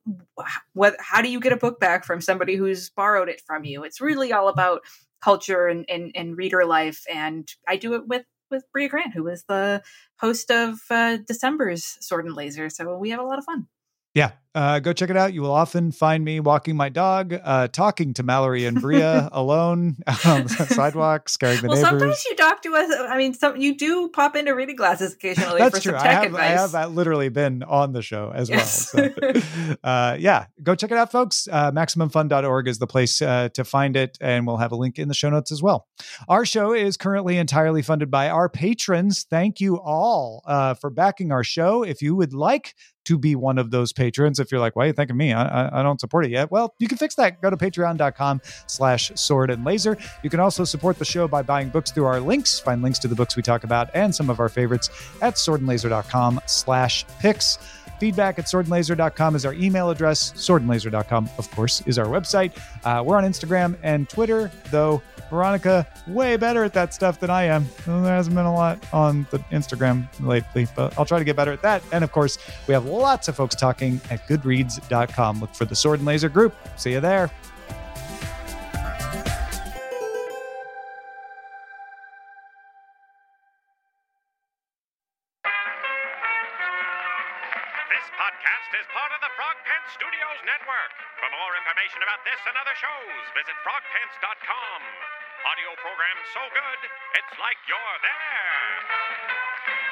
[0.72, 3.84] what how do you get a book back from somebody who's borrowed it from you.
[3.84, 4.82] It's really all about
[5.22, 9.24] culture and, and, and reader life, and I do it with with Bria Grant, who
[9.24, 9.82] was the
[10.20, 12.68] host of uh, December's Sword and Laser.
[12.68, 13.66] So we have a lot of fun.
[14.14, 15.32] Yeah, uh, go check it out.
[15.32, 19.96] You will often find me walking my dog, uh, talking to Mallory and Bria alone
[20.24, 21.90] on the sidewalk, scaring the well, neighbors.
[21.90, 22.92] sometimes you talk to us.
[23.08, 25.92] I mean, some you do pop into reading glasses occasionally That's for true.
[25.92, 26.42] some I tech have, advice.
[26.42, 28.92] I have uh, literally been on the show as Yes.
[28.92, 29.10] well.
[29.14, 31.46] So, uh, yeah, go check it out, folks.
[31.50, 35.06] Uh, MaximumFun.org is the place uh, to find it, and we'll have a link in
[35.06, 35.86] the show notes as well.
[36.28, 39.24] Our show is currently entirely funded by our patrons.
[39.30, 41.84] Thank you all uh, for backing our show.
[41.84, 42.74] If you would like
[43.06, 45.32] to be one of those patrons, if you're like, why are you thinking me?
[45.32, 46.50] I, I, I don't support it yet.
[46.50, 47.40] Well, you can fix that.
[47.40, 49.96] Go to patreon.com slash sword and laser.
[50.22, 52.58] You can also support the show by buying books through our links.
[52.58, 54.90] Find links to the books we talk about and some of our favorites
[55.22, 57.58] at swordandlaser.com slash picks.
[58.00, 60.32] Feedback at swordandlaser.com is our email address.
[60.32, 62.52] Swordandlaser.com, of course, is our website.
[62.82, 67.44] Uh, we're on Instagram and Twitter, though Veronica way better at that stuff than I
[67.44, 67.66] am.
[67.86, 71.52] There hasn't been a lot on the Instagram lately, but I'll try to get better
[71.52, 71.82] at that.
[71.92, 75.40] And of course, we have lots of folks talking at goodreads.com.
[75.40, 76.54] Look for the Sword and Laser group.
[76.76, 77.30] See you there.
[92.70, 94.80] Other shows, visit frogpants.com.
[95.42, 96.80] Audio program so good,
[97.18, 99.89] it's like you're there.